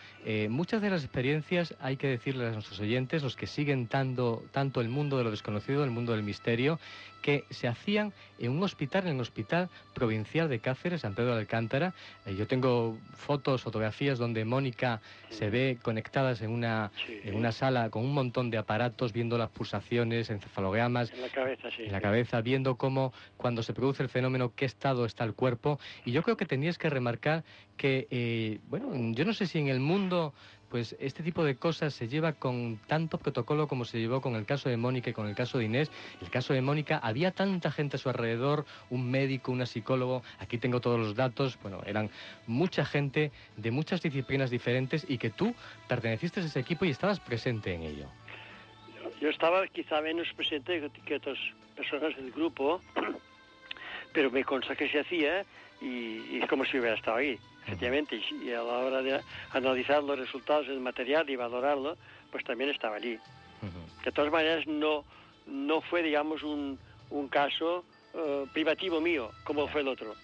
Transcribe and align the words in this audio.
muchas 0.48 0.82
de 0.82 0.90
las 0.90 1.02
experiencias, 1.02 1.74
hay 1.80 1.96
que 1.96 2.08
decirles 2.08 2.50
a 2.50 2.52
nuestros 2.52 2.78
oyentes, 2.80 3.22
los 3.22 3.36
que 3.36 3.46
siguen 3.46 3.86
tanto, 3.86 4.44
tanto 4.52 4.80
el 4.80 4.88
mundo 4.88 5.16
de 5.16 5.24
lo 5.24 5.30
desconocido, 5.30 5.82
el 5.82 5.90
mundo 5.90 6.12
del 6.12 6.22
misterio, 6.22 6.78
que 7.20 7.44
se 7.50 7.68
hacían 7.68 8.12
en 8.38 8.52
un 8.52 8.62
hospital, 8.62 9.06
en 9.06 9.16
el 9.16 9.20
Hospital 9.20 9.68
Provincial 9.94 10.48
de 10.48 10.58
Cáceres, 10.60 11.02
San 11.02 11.14
Pedro 11.14 11.34
de 11.34 11.40
Alcántara. 11.40 11.94
Eh, 12.26 12.34
yo 12.36 12.46
tengo 12.46 12.96
fotos, 13.14 13.62
fotografías 13.62 14.18
donde 14.18 14.44
Mónica 14.44 15.00
se 15.28 15.50
ve 15.50 15.78
conectadas 15.82 16.42
en 16.42 16.50
una, 16.50 16.90
en 17.08 17.34
una 17.34 17.52
sala 17.52 17.90
con 17.90 18.04
un 18.04 18.14
montón 18.14 18.50
de 18.50 18.58
aparatos, 18.58 19.12
viendo 19.12 19.38
las 19.38 19.50
pulsaciones, 19.50 20.30
encefalogramas, 20.30 21.12
En 21.12 21.22
la 21.22 21.28
cabeza, 21.28 21.68
sí. 21.76 21.84
en 21.84 21.92
la 21.92 22.00
cabeza, 22.00 22.40
viendo 22.40 22.76
cómo 22.76 23.12
cuando 23.36 23.62
se 23.62 23.74
produce 23.74 24.02
el 24.02 24.08
fenómeno, 24.08 24.52
qué 24.54 24.64
estado 24.64 25.04
está 25.04 25.24
el 25.24 25.34
cuerpo. 25.34 25.78
Y 26.04 26.12
yo 26.12 26.22
creo 26.22 26.36
que 26.36 26.46
tenías 26.46 26.78
que 26.78 26.90
remarcar 26.90 27.44
que, 27.76 28.06
eh, 28.10 28.58
bueno, 28.68 28.90
yo 29.14 29.24
no 29.24 29.32
sé 29.32 29.46
si 29.46 29.58
en 29.58 29.68
el 29.68 29.80
mundo, 29.80 30.34
pues 30.70 30.96
este 31.00 31.22
tipo 31.22 31.44
de 31.44 31.56
cosas 31.56 31.92
se 31.92 32.08
lleva 32.08 32.32
con 32.32 32.78
tanto 32.86 33.18
protocolo 33.18 33.66
como 33.66 33.84
se 33.84 33.98
llevó 33.98 34.20
con 34.20 34.36
el 34.36 34.46
caso 34.46 34.68
de 34.68 34.76
Mónica 34.76 35.10
y 35.10 35.12
con 35.12 35.26
el 35.26 35.34
caso 35.34 35.58
de 35.58 35.64
Inés. 35.64 35.90
El 36.22 36.30
caso 36.30 36.54
de 36.54 36.62
Mónica, 36.62 36.98
había 37.02 37.32
tanta 37.32 37.72
gente 37.72 37.96
a 37.96 37.98
su 37.98 38.08
alrededor, 38.08 38.64
un 38.88 39.10
médico, 39.10 39.50
una 39.50 39.66
psicólogo, 39.66 40.22
aquí 40.38 40.58
tengo 40.58 40.80
todos 40.80 40.98
los 40.98 41.16
datos, 41.16 41.58
bueno, 41.60 41.82
eran 41.86 42.08
mucha 42.46 42.84
gente 42.84 43.32
de 43.56 43.70
muchas 43.72 44.00
disciplinas 44.00 44.50
diferentes 44.50 45.04
y 45.08 45.18
que 45.18 45.30
tú 45.30 45.54
perteneciste 45.88 46.40
a 46.40 46.44
ese 46.44 46.60
equipo 46.60 46.84
y 46.84 46.90
estabas 46.90 47.18
presente 47.18 47.74
en 47.74 47.82
ello. 47.82 48.06
Yo 49.20 49.28
estaba 49.28 49.66
quizá 49.66 50.00
menos 50.00 50.28
presente 50.34 50.88
que 51.04 51.16
otras 51.16 51.38
personas 51.76 52.14
del 52.16 52.30
grupo, 52.30 52.80
pero 54.12 54.30
me 54.30 54.44
consta 54.44 54.76
que 54.76 54.88
se 54.88 55.00
hacía 55.00 55.44
y, 55.80 56.22
y 56.30 56.40
es 56.40 56.48
como 56.48 56.64
si 56.64 56.78
hubiera 56.78 56.96
estado 56.96 57.16
ahí, 57.16 57.38
efectivamente. 57.66 58.20
Y, 58.42 58.50
a 58.50 58.62
la 58.62 58.78
hora 58.78 59.02
de 59.02 59.20
analizar 59.52 60.02
los 60.02 60.18
resultados 60.18 60.68
del 60.68 60.80
material 60.80 61.28
y 61.28 61.36
valorarlo, 61.36 61.96
pues 62.30 62.44
también 62.44 62.70
estaba 62.70 62.96
allí. 62.96 63.18
De 64.04 64.12
todas 64.12 64.32
maneras, 64.32 64.66
no, 64.66 65.04
no 65.46 65.80
fue, 65.82 66.02
digamos, 66.02 66.42
un, 66.42 66.78
un 67.10 67.28
caso 67.28 67.84
eh, 68.14 68.46
privativo 68.52 69.00
mío, 69.00 69.30
como 69.44 69.68
fue 69.68 69.82
el 69.82 69.88
otro. 69.88 70.14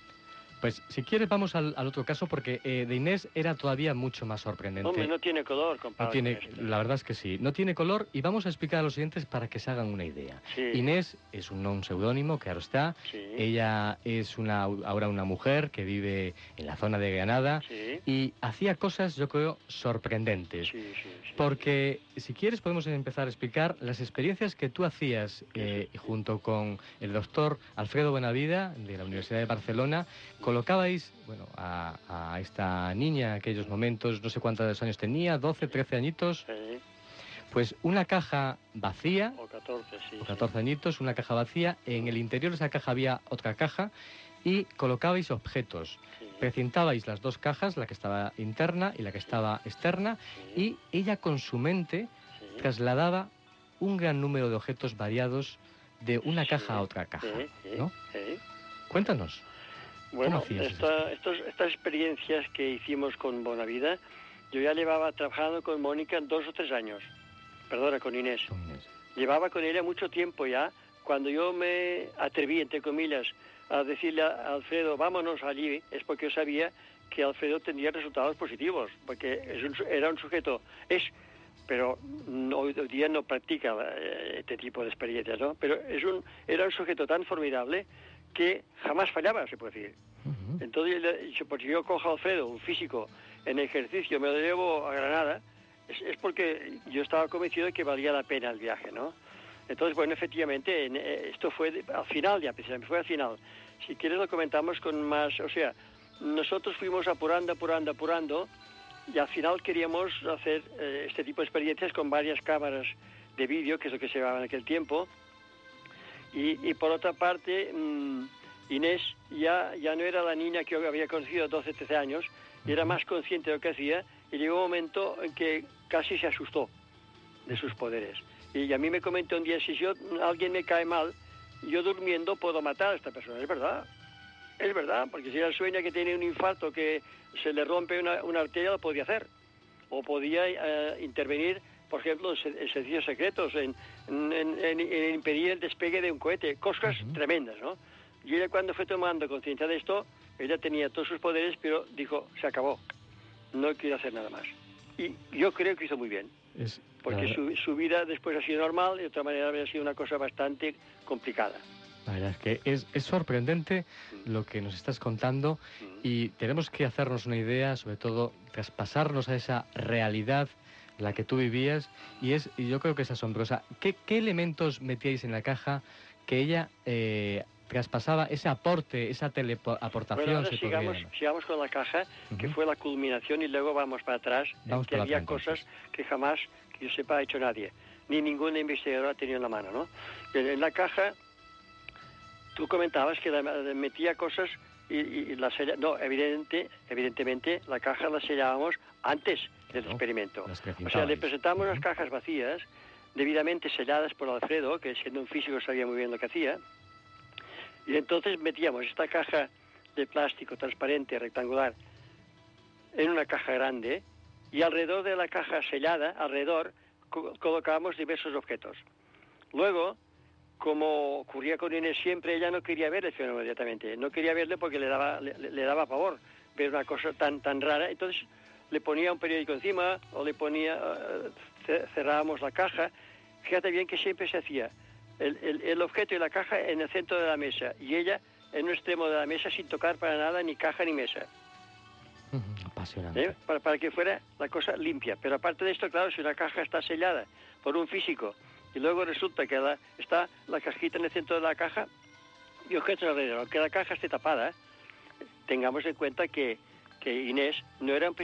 Pues 0.66 0.82
si 0.88 1.04
quieres 1.04 1.28
vamos 1.28 1.54
al, 1.54 1.74
al 1.76 1.86
otro 1.86 2.04
caso 2.04 2.26
porque 2.26 2.60
eh, 2.64 2.86
de 2.88 2.96
Inés 2.96 3.28
era 3.36 3.54
todavía 3.54 3.94
mucho 3.94 4.26
más 4.26 4.40
sorprendente. 4.40 4.88
Hombre, 4.88 5.06
no 5.06 5.20
tiene 5.20 5.44
color, 5.44 5.76
No 5.76 5.82
compadre. 5.82 6.10
tiene, 6.10 6.40
la 6.60 6.78
verdad 6.78 6.96
es 6.96 7.04
que 7.04 7.14
sí, 7.14 7.38
no 7.40 7.52
tiene 7.52 7.72
color 7.72 8.08
y 8.12 8.20
vamos 8.20 8.46
a 8.46 8.48
explicar 8.48 8.80
a 8.80 8.82
los 8.82 8.96
oyentes 8.98 9.26
para 9.26 9.46
que 9.46 9.60
se 9.60 9.70
hagan 9.70 9.86
una 9.86 10.04
idea. 10.04 10.42
Sí. 10.56 10.62
Inés 10.74 11.16
es 11.30 11.52
un, 11.52 11.64
un 11.64 11.84
seudónimo, 11.84 12.40
claro 12.40 12.58
está. 12.58 12.96
Sí. 13.12 13.22
Ella 13.38 13.98
es 14.04 14.38
una, 14.38 14.64
ahora 14.64 15.08
una 15.08 15.22
mujer 15.22 15.70
que 15.70 15.84
vive 15.84 16.34
en 16.56 16.66
la 16.66 16.74
zona 16.74 16.98
de 16.98 17.12
Granada 17.14 17.62
Sí. 17.68 18.00
y 18.04 18.32
hacía 18.40 18.74
cosas, 18.74 19.14
yo 19.14 19.28
creo, 19.28 19.58
sorprendentes. 19.68 20.72
Porque 21.36 22.00
si 22.16 22.32
quieres 22.32 22.60
podemos 22.60 22.88
empezar 22.88 23.26
a 23.26 23.30
explicar 23.30 23.76
las 23.80 24.00
experiencias 24.00 24.56
que 24.56 24.68
tú 24.68 24.84
hacías 24.84 25.44
eh, 25.54 25.90
junto 25.96 26.40
con 26.40 26.80
el 26.98 27.12
doctor 27.12 27.60
Alfredo 27.76 28.10
Buenavida 28.10 28.70
de 28.76 28.98
la 28.98 29.04
Universidad 29.04 29.38
de 29.38 29.44
Barcelona. 29.44 30.06
Colocabais 30.56 31.12
bueno, 31.26 31.46
a, 31.54 31.98
a 32.08 32.40
esta 32.40 32.94
niña 32.94 33.28
en 33.28 33.32
aquellos 33.34 33.68
momentos, 33.68 34.22
no 34.22 34.30
sé 34.30 34.40
cuántos 34.40 34.82
años 34.82 34.96
tenía, 34.96 35.36
12, 35.36 35.68
13 35.68 35.96
añitos, 35.96 36.46
Sí, 36.46 36.80
pues 37.52 37.74
una 37.82 38.06
caja 38.06 38.56
vacía, 38.72 39.34
o 39.36 39.46
14, 39.46 39.98
sí. 40.08 40.18
o 40.18 40.24
14 40.24 40.56
añitos, 40.58 41.02
una 41.02 41.12
caja 41.12 41.34
vacía, 41.34 41.76
en 41.84 42.08
el 42.08 42.16
interior 42.16 42.52
de 42.52 42.56
esa 42.56 42.70
caja 42.70 42.90
había 42.90 43.20
otra 43.28 43.52
caja 43.52 43.90
y 44.44 44.64
colocabais 44.78 45.30
objetos. 45.30 45.98
Precintabais 46.40 47.06
las 47.06 47.20
dos 47.20 47.36
cajas, 47.36 47.76
la 47.76 47.86
que 47.86 47.92
estaba 47.92 48.32
interna 48.38 48.94
y 48.96 49.02
la 49.02 49.12
que 49.12 49.18
estaba 49.18 49.60
externa, 49.66 50.16
y 50.56 50.76
ella 50.90 51.18
con 51.18 51.38
su 51.38 51.58
mente 51.58 52.08
trasladaba 52.56 53.28
un 53.78 53.98
gran 53.98 54.22
número 54.22 54.48
de 54.48 54.56
objetos 54.56 54.96
variados 54.96 55.58
de 56.00 56.18
una 56.18 56.46
caja 56.46 56.76
a 56.76 56.80
otra 56.80 57.04
caja. 57.04 57.28
Sí, 57.36 57.46
sí, 57.62 57.68
¿no? 57.76 57.92
sí. 58.10 58.38
Cuéntanos. 58.88 59.42
Bueno, 60.12 60.42
esta- 60.48 61.12
estos- 61.12 61.40
estas 61.46 61.72
experiencias 61.72 62.48
que 62.50 62.70
hicimos 62.70 63.16
con 63.16 63.42
Bonavida, 63.44 63.98
yo 64.52 64.60
ya 64.60 64.72
llevaba 64.72 65.12
trabajando 65.12 65.62
con 65.62 65.80
Mónica 65.80 66.20
dos 66.20 66.46
o 66.46 66.52
tres 66.52 66.72
años. 66.72 67.02
Perdona, 67.68 67.98
con 68.00 68.14
Inés. 68.14 68.40
Llevaba 69.16 69.50
con 69.50 69.64
ella 69.64 69.82
mucho 69.82 70.08
tiempo 70.08 70.46
ya. 70.46 70.70
Cuando 71.04 71.28
yo 71.30 71.52
me 71.52 72.08
atreví, 72.18 72.60
entre 72.60 72.80
comillas, 72.80 73.26
a 73.68 73.82
decirle 73.82 74.22
a 74.22 74.54
Alfredo, 74.54 74.96
vámonos 74.96 75.42
allí, 75.42 75.82
es 75.90 76.04
porque 76.04 76.26
yo 76.28 76.30
sabía 76.34 76.72
que 77.10 77.22
Alfredo 77.24 77.60
tendría 77.60 77.90
resultados 77.90 78.36
positivos, 78.36 78.90
porque 79.06 79.32
es 79.46 79.62
un 79.62 79.74
era 79.88 80.08
un 80.10 80.18
sujeto, 80.18 80.60
es, 80.88 81.02
pero 81.66 81.98
no- 82.26 82.58
hoy 82.58 82.72
día 82.72 83.08
no 83.08 83.22
practica 83.22 83.74
eh, 83.96 84.36
este 84.40 84.56
tipo 84.56 84.82
de 84.82 84.88
experiencias, 84.88 85.38
¿no? 85.40 85.54
Pero 85.54 85.74
es 85.88 86.02
un, 86.04 86.24
era 86.46 86.64
un 86.64 86.72
sujeto 86.72 87.06
tan 87.06 87.24
formidable 87.24 87.86
que 88.36 88.62
jamás 88.82 89.10
fallaba, 89.10 89.46
se 89.46 89.56
puede 89.56 89.72
decir. 89.80 89.94
Entonces, 90.60 91.00
le 91.00 91.10
he 91.10 91.24
dicho, 91.26 91.46
pues 91.46 91.62
si 91.62 91.68
yo 91.68 91.82
cojo 91.84 92.08
a 92.08 92.12
Alfredo, 92.12 92.46
un 92.46 92.60
físico, 92.60 93.08
en 93.44 93.58
ejercicio, 93.58 94.18
me 94.20 94.28
lo 94.28 94.38
llevo 94.38 94.86
a 94.86 94.92
Granada, 94.94 95.40
es, 95.88 96.00
es 96.02 96.16
porque 96.18 96.78
yo 96.90 97.02
estaba 97.02 97.28
convencido 97.28 97.66
de 97.66 97.72
que 97.72 97.84
valía 97.84 98.12
la 98.12 98.22
pena 98.24 98.50
el 98.50 98.58
viaje, 98.58 98.90
¿no? 98.92 99.14
Entonces, 99.68 99.94
bueno, 99.96 100.12
efectivamente, 100.12 100.86
en- 100.86 100.96
eh, 100.96 101.30
esto 101.32 101.50
fue 101.50 101.70
de- 101.70 101.84
al 101.92 102.04
final 102.06 102.40
ya, 102.42 102.52
precisamente, 102.52 102.86
fue 102.86 102.98
al 102.98 103.04
final. 103.04 103.36
Si 103.86 103.94
quieres 103.96 104.18
lo 104.18 104.28
comentamos 104.28 104.80
con 104.80 105.00
más, 105.02 105.38
o 105.40 105.48
sea, 105.48 105.72
nosotros 106.20 106.76
fuimos 106.76 107.06
apurando, 107.08 107.52
apurando, 107.52 107.90
apurando, 107.92 108.48
y 109.12 109.18
al 109.18 109.28
final 109.28 109.62
queríamos 109.62 110.10
hacer 110.24 110.62
eh, 110.80 111.06
este 111.08 111.22
tipo 111.24 111.40
de 111.40 111.46
experiencias 111.46 111.92
con 111.92 112.10
varias 112.10 112.40
cámaras 112.42 112.86
de 113.36 113.46
vídeo, 113.46 113.78
que 113.78 113.88
es 113.88 113.92
lo 113.94 114.00
que 114.00 114.08
se 114.08 114.18
llevaba 114.18 114.38
en 114.38 114.44
aquel 114.44 114.64
tiempo. 114.64 115.06
Y, 116.36 116.68
y 116.68 116.74
por 116.74 116.90
otra 116.90 117.14
parte, 117.14 117.72
mm, 117.72 118.26
Inés 118.68 119.00
ya, 119.30 119.74
ya 119.74 119.96
no 119.96 120.02
era 120.02 120.22
la 120.22 120.34
niña 120.34 120.64
que 120.64 120.72
yo 120.72 120.86
había 120.86 121.08
conocido 121.08 121.46
a 121.46 121.48
12, 121.48 121.72
13 121.72 121.96
años, 121.96 122.26
y 122.66 122.72
era 122.72 122.84
más 122.84 123.04
consciente 123.06 123.50
de 123.50 123.56
lo 123.56 123.60
que 123.60 123.70
hacía, 123.70 124.04
y 124.30 124.36
llegó 124.36 124.56
un 124.56 124.62
momento 124.62 125.16
en 125.22 125.34
que 125.34 125.64
casi 125.88 126.18
se 126.18 126.26
asustó 126.26 126.68
de 127.46 127.56
sus 127.56 127.74
poderes. 127.74 128.18
Y 128.52 128.70
a 128.70 128.78
mí 128.78 128.90
me 128.90 129.00
comentó 129.00 129.38
un 129.38 129.44
día, 129.44 129.58
si 129.60 129.74
yo, 129.76 129.92
alguien 130.22 130.52
me 130.52 130.62
cae 130.62 130.84
mal, 130.84 131.14
yo 131.62 131.82
durmiendo 131.82 132.36
puedo 132.36 132.60
matar 132.60 132.92
a 132.92 132.96
esta 132.96 133.10
persona. 133.10 133.40
Es 133.40 133.48
verdad. 133.48 133.84
Es 134.58 134.74
verdad, 134.74 135.08
porque 135.10 135.30
si 135.30 135.38
él 135.38 135.54
sueña 135.54 135.82
que 135.82 135.92
tiene 135.92 136.14
un 136.14 136.22
infarto, 136.22 136.72
que 136.72 137.02
se 137.42 137.52
le 137.52 137.64
rompe 137.64 137.98
una, 137.98 138.22
una 138.24 138.40
arteria, 138.40 138.70
lo 138.70 138.78
podía 138.78 139.02
hacer. 139.04 139.26
O 139.90 140.02
podía 140.02 140.48
eh, 140.48 141.02
intervenir, 141.02 141.60
por 141.88 142.00
ejemplo, 142.00 142.32
en, 142.44 142.58
en 142.58 142.68
servicios 142.72 143.04
secretos, 143.04 143.54
en, 143.54 143.74
en- 144.08 144.32
en- 144.32 144.80
en 144.80 145.14
impedir 145.14 145.52
el 145.52 145.60
despegue 145.60 146.00
de 146.00 146.10
un 146.12 146.18
cohete. 146.18 146.56
Cosas 146.56 146.96
tremendas, 147.14 147.56
¿no? 147.60 147.78
Y 148.24 148.34
ella 148.34 148.48
cuando 148.48 148.74
fue 148.74 148.86
tomando 148.86 149.28
conciencia 149.28 149.66
de 149.66 149.76
esto, 149.76 150.06
ella 150.38 150.58
tenía 150.58 150.88
todos 150.90 151.08
sus 151.08 151.20
poderes, 151.20 151.56
pero 151.60 151.84
dijo, 151.94 152.28
se 152.40 152.46
acabó. 152.46 152.80
No 153.52 153.74
quiero 153.76 153.96
hacer 153.96 154.12
nada 154.12 154.28
más. 154.30 154.42
Y 154.98 155.12
yo 155.38 155.52
creo 155.52 155.76
que 155.76 155.84
hizo 155.84 155.96
muy 155.96 156.08
bien. 156.08 156.28
Es, 156.58 156.80
Porque 157.02 157.32
su, 157.34 157.54
su 157.56 157.76
vida 157.76 158.04
después 158.04 158.36
ha 158.36 158.42
sido 158.44 158.60
normal 158.62 158.96
y 158.98 159.02
de 159.02 159.06
otra 159.08 159.22
manera 159.22 159.48
habría 159.48 159.66
sido 159.66 159.82
una 159.82 159.94
cosa 159.94 160.16
bastante 160.16 160.74
complicada. 161.04 161.54
la 162.06 162.12
verdad 162.14 162.30
es 162.30 162.38
que 162.38 162.60
es, 162.64 162.86
es 162.94 163.04
sorprendente 163.04 163.84
lo 164.24 164.44
que 164.44 164.60
nos 164.60 164.74
estás 164.74 164.98
contando 164.98 165.58
y 166.02 166.30
tenemos 166.30 166.70
que 166.70 166.84
hacernos 166.84 167.26
una 167.26 167.36
idea, 167.36 167.76
sobre 167.76 167.96
todo 167.96 168.32
traspasarnos 168.52 169.28
a 169.28 169.36
esa 169.36 169.66
realidad 169.74 170.48
la 170.98 171.12
que 171.12 171.24
tú 171.24 171.36
vivías 171.36 171.88
y 172.22 172.32
es 172.32 172.50
y 172.56 172.68
yo 172.68 172.80
creo 172.80 172.94
que 172.94 173.02
es 173.02 173.10
asombrosa. 173.10 173.62
¿Qué, 173.80 173.94
qué 174.06 174.18
elementos 174.18 174.80
metíais 174.80 175.24
en 175.24 175.32
la 175.32 175.42
caja 175.42 175.82
que 176.26 176.38
ella 176.38 176.68
eh, 176.86 177.44
traspasaba 177.68 178.24
ese 178.26 178.48
aporte, 178.48 179.10
esa 179.10 179.30
teleaportación? 179.30 180.24
Bueno, 180.26 180.38
ahora 180.38 180.50
sigamos, 180.56 180.96
sigamos 181.18 181.44
con 181.44 181.58
la 181.60 181.68
caja, 181.68 182.04
que 182.38 182.48
fue 182.48 182.64
la 182.66 182.76
culminación 182.76 183.42
y 183.42 183.48
luego 183.48 183.74
vamos 183.74 184.02
para 184.02 184.16
atrás, 184.18 184.48
Vamos 184.64 184.86
que 184.86 184.96
había 184.96 185.24
cosas 185.24 185.60
que 185.92 186.04
jamás, 186.04 186.38
que 186.78 186.88
yo 186.88 186.94
sepa, 186.94 187.18
ha 187.18 187.22
hecho 187.22 187.38
nadie. 187.38 187.72
Ni 188.08 188.22
ningún 188.22 188.56
investigador 188.56 189.08
ha 189.08 189.14
tenido 189.14 189.36
en 189.36 189.42
la 189.42 189.48
mano, 189.48 189.70
¿no? 189.72 189.88
En, 190.32 190.60
la 190.60 190.70
caja, 190.70 191.12
tú 192.54 192.66
comentabas 192.68 193.18
que 193.20 193.30
la- 193.30 193.42
metía 193.74 194.14
cosas 194.14 194.48
y, 194.88 194.98
y- 194.98 195.36
la 195.36 195.50
sella- 195.50 195.74
No, 195.76 195.98
evidente, 195.98 196.70
evidentemente, 196.88 197.60
la 197.66 197.80
caja 197.80 198.08
la 198.08 198.20
sellábamos 198.20 198.76
antes 199.02 199.40
del 199.76 199.84
experimento. 199.92 200.44
O 200.86 200.90
sea, 200.90 201.04
le 201.06 201.16
presentamos 201.16 201.64
unas 201.66 201.80
cajas 201.80 202.10
vacías, 202.10 202.60
debidamente 203.14 203.68
selladas 203.70 204.12
por 204.14 204.28
Alfredo, 204.28 204.78
que 204.78 204.94
siendo 204.94 205.20
un 205.20 205.26
físico 205.26 205.60
sabía 205.60 205.86
muy 205.86 205.96
bien 205.96 206.10
lo 206.10 206.18
que 206.18 206.26
hacía. 206.26 206.58
Y 207.86 207.96
entonces 207.96 208.38
metíamos 208.38 208.84
esta 208.84 209.06
caja 209.08 209.48
de 209.94 210.06
plástico 210.06 210.56
transparente, 210.56 211.18
rectangular, 211.18 211.74
en 212.94 213.10
una 213.10 213.24
caja 213.26 213.52
grande 213.52 214.02
y 214.50 214.62
alrededor 214.62 215.02
de 215.02 215.16
la 215.16 215.28
caja 215.28 215.60
sellada, 215.70 216.10
alrededor, 216.18 216.72
co- 217.08 217.32
colocábamos 217.38 217.96
diversos 217.96 218.34
objetos. 218.34 218.76
Luego, 219.52 219.96
como 220.58 221.20
ocurría 221.20 221.56
con 221.58 221.72
Inés 221.74 221.96
siempre, 222.02 222.34
ella 222.36 222.50
no 222.50 222.62
quería 222.62 222.90
ver 222.90 223.04
el 223.06 223.12
fenómeno 223.12 223.40
inmediatamente. 223.40 223.96
No 223.96 224.10
quería 224.10 224.34
verle 224.34 224.56
porque 224.58 224.78
le 224.78 224.86
daba, 224.86 225.20
le, 225.20 225.38
le 225.38 225.62
daba 225.62 225.86
pavor 225.86 226.18
ver 226.56 226.70
una 226.70 226.84
cosa 226.84 227.12
tan, 227.12 227.40
tan 227.40 227.60
rara. 227.60 227.90
Entonces 227.90 228.22
le 228.70 228.80
ponía 228.80 229.12
un 229.12 229.18
periódico 229.18 229.52
encima 229.52 229.98
o 230.12 230.24
le 230.24 230.34
ponía, 230.34 230.74
eh, 230.76 231.30
ce- 231.66 231.86
cerrábamos 231.94 232.40
la 232.40 232.50
caja. 232.50 232.90
Fíjate 233.42 233.70
bien 233.70 233.86
que 233.86 233.96
siempre 233.98 234.28
se 234.28 234.38
hacía 234.38 234.70
el, 235.18 235.36
el- 235.42 235.62
el 235.62 235.82
objeto 235.82 236.14
y 236.14 236.18
la 236.18 236.30
caja 236.30 236.60
en 236.60 236.80
el 236.80 236.88
centro 236.90 237.18
de 237.20 237.26
la 237.26 237.36
mesa 237.36 237.74
y 237.80 237.94
ella 237.94 238.20
en 238.52 238.64
un 238.66 238.72
extremo 238.72 239.06
de 239.08 239.16
la 239.16 239.26
mesa 239.26 239.50
sin 239.50 239.68
tocar 239.68 239.96
para 239.96 240.16
nada 240.16 240.42
ni 240.42 240.56
caja 240.56 240.84
ni 240.84 240.92
mesa. 240.92 241.26
Apasionante. 242.66 243.22
¿eh? 243.24 243.34
para, 243.46 243.60
para 243.60 243.78
que 243.78 243.90
fuera 243.90 244.20
la 244.38 244.48
cosa 244.48 244.76
limpia. 244.76 245.16
Pero 245.20 245.36
aparte 245.36 245.64
de 245.64 245.70
esto, 245.70 245.88
claro, 245.90 246.10
si 246.10 246.20
una 246.20 246.34
caja 246.34 246.62
está 246.62 246.82
sellada 246.82 247.24
por 247.62 247.76
un 247.76 247.86
físico 247.88 248.34
y 248.74 248.78
luego 248.80 249.04
resulta 249.04 249.46
que 249.46 249.58
la- 249.58 249.78
está 249.98 250.28
la 250.48 250.60
cajita 250.60 250.98
en 250.98 251.04
el 251.04 251.10
centro 251.10 251.36
de 251.36 251.42
la 251.42 251.54
caja 251.54 251.86
y 252.68 252.76
objetos 252.76 253.08
alrededor, 253.08 253.38
aunque 253.40 253.58
la 253.60 253.70
caja 253.70 253.94
esté 253.94 254.08
tapada, 254.08 254.52
tengamos 255.46 255.84
en 255.86 255.94
cuenta 255.94 256.26
que, 256.28 256.58
que 257.06 257.22
Inés 257.22 257.54
no 257.78 257.94
era 257.94 258.10
un, 258.10 258.16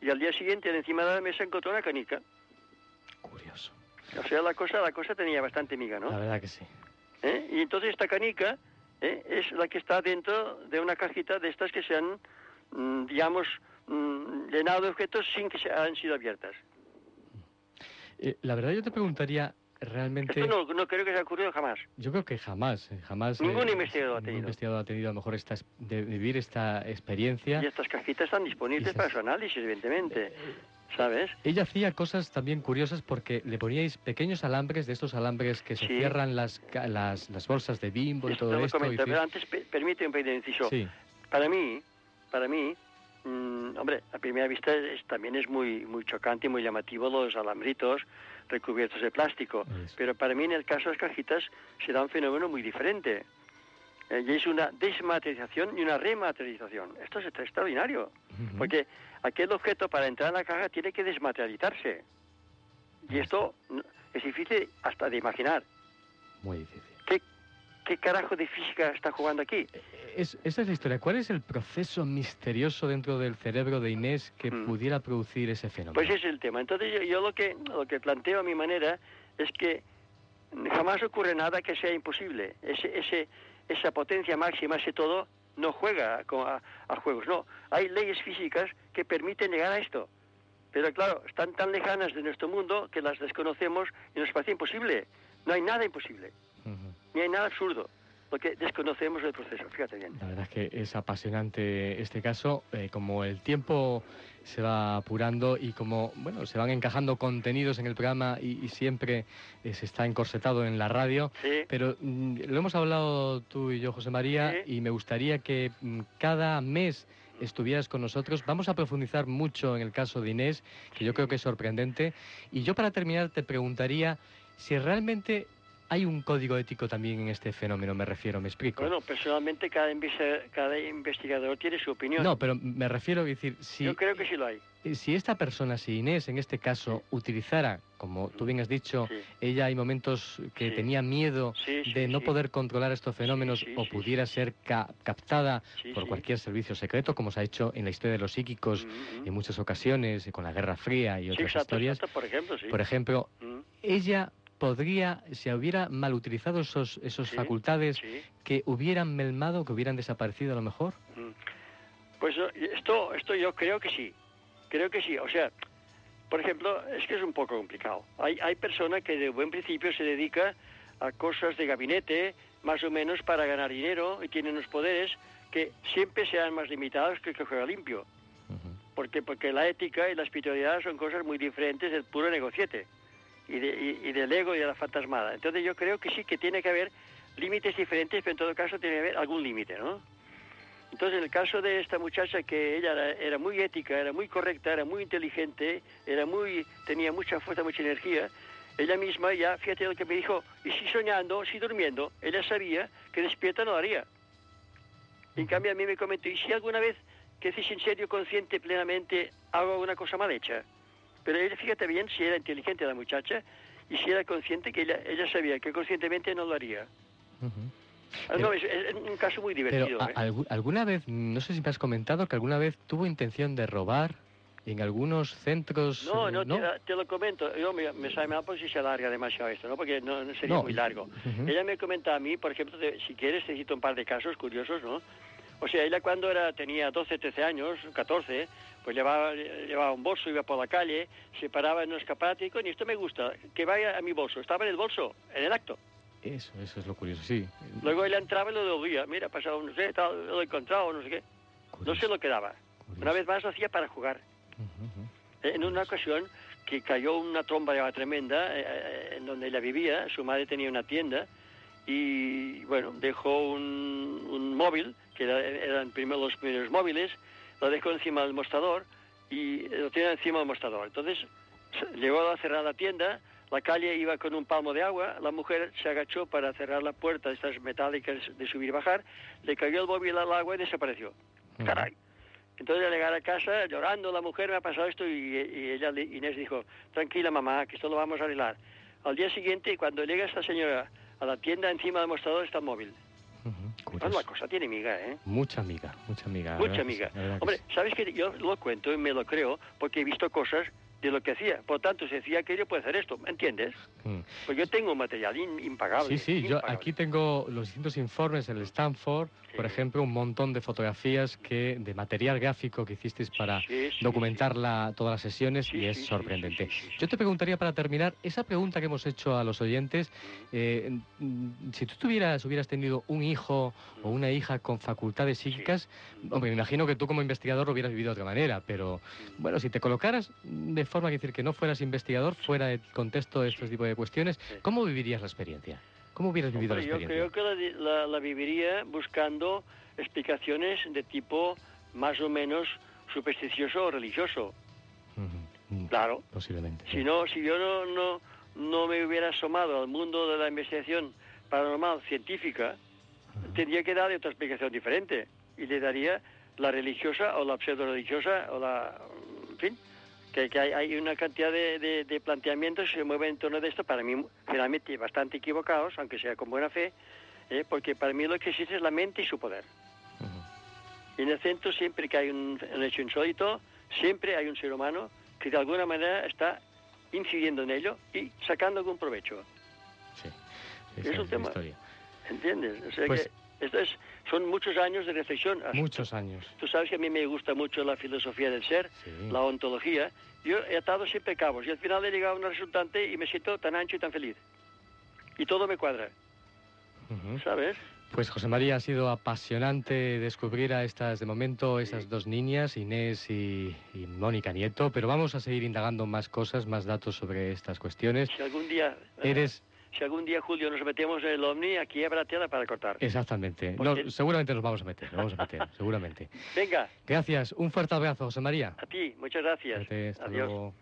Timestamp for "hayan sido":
15.70-16.14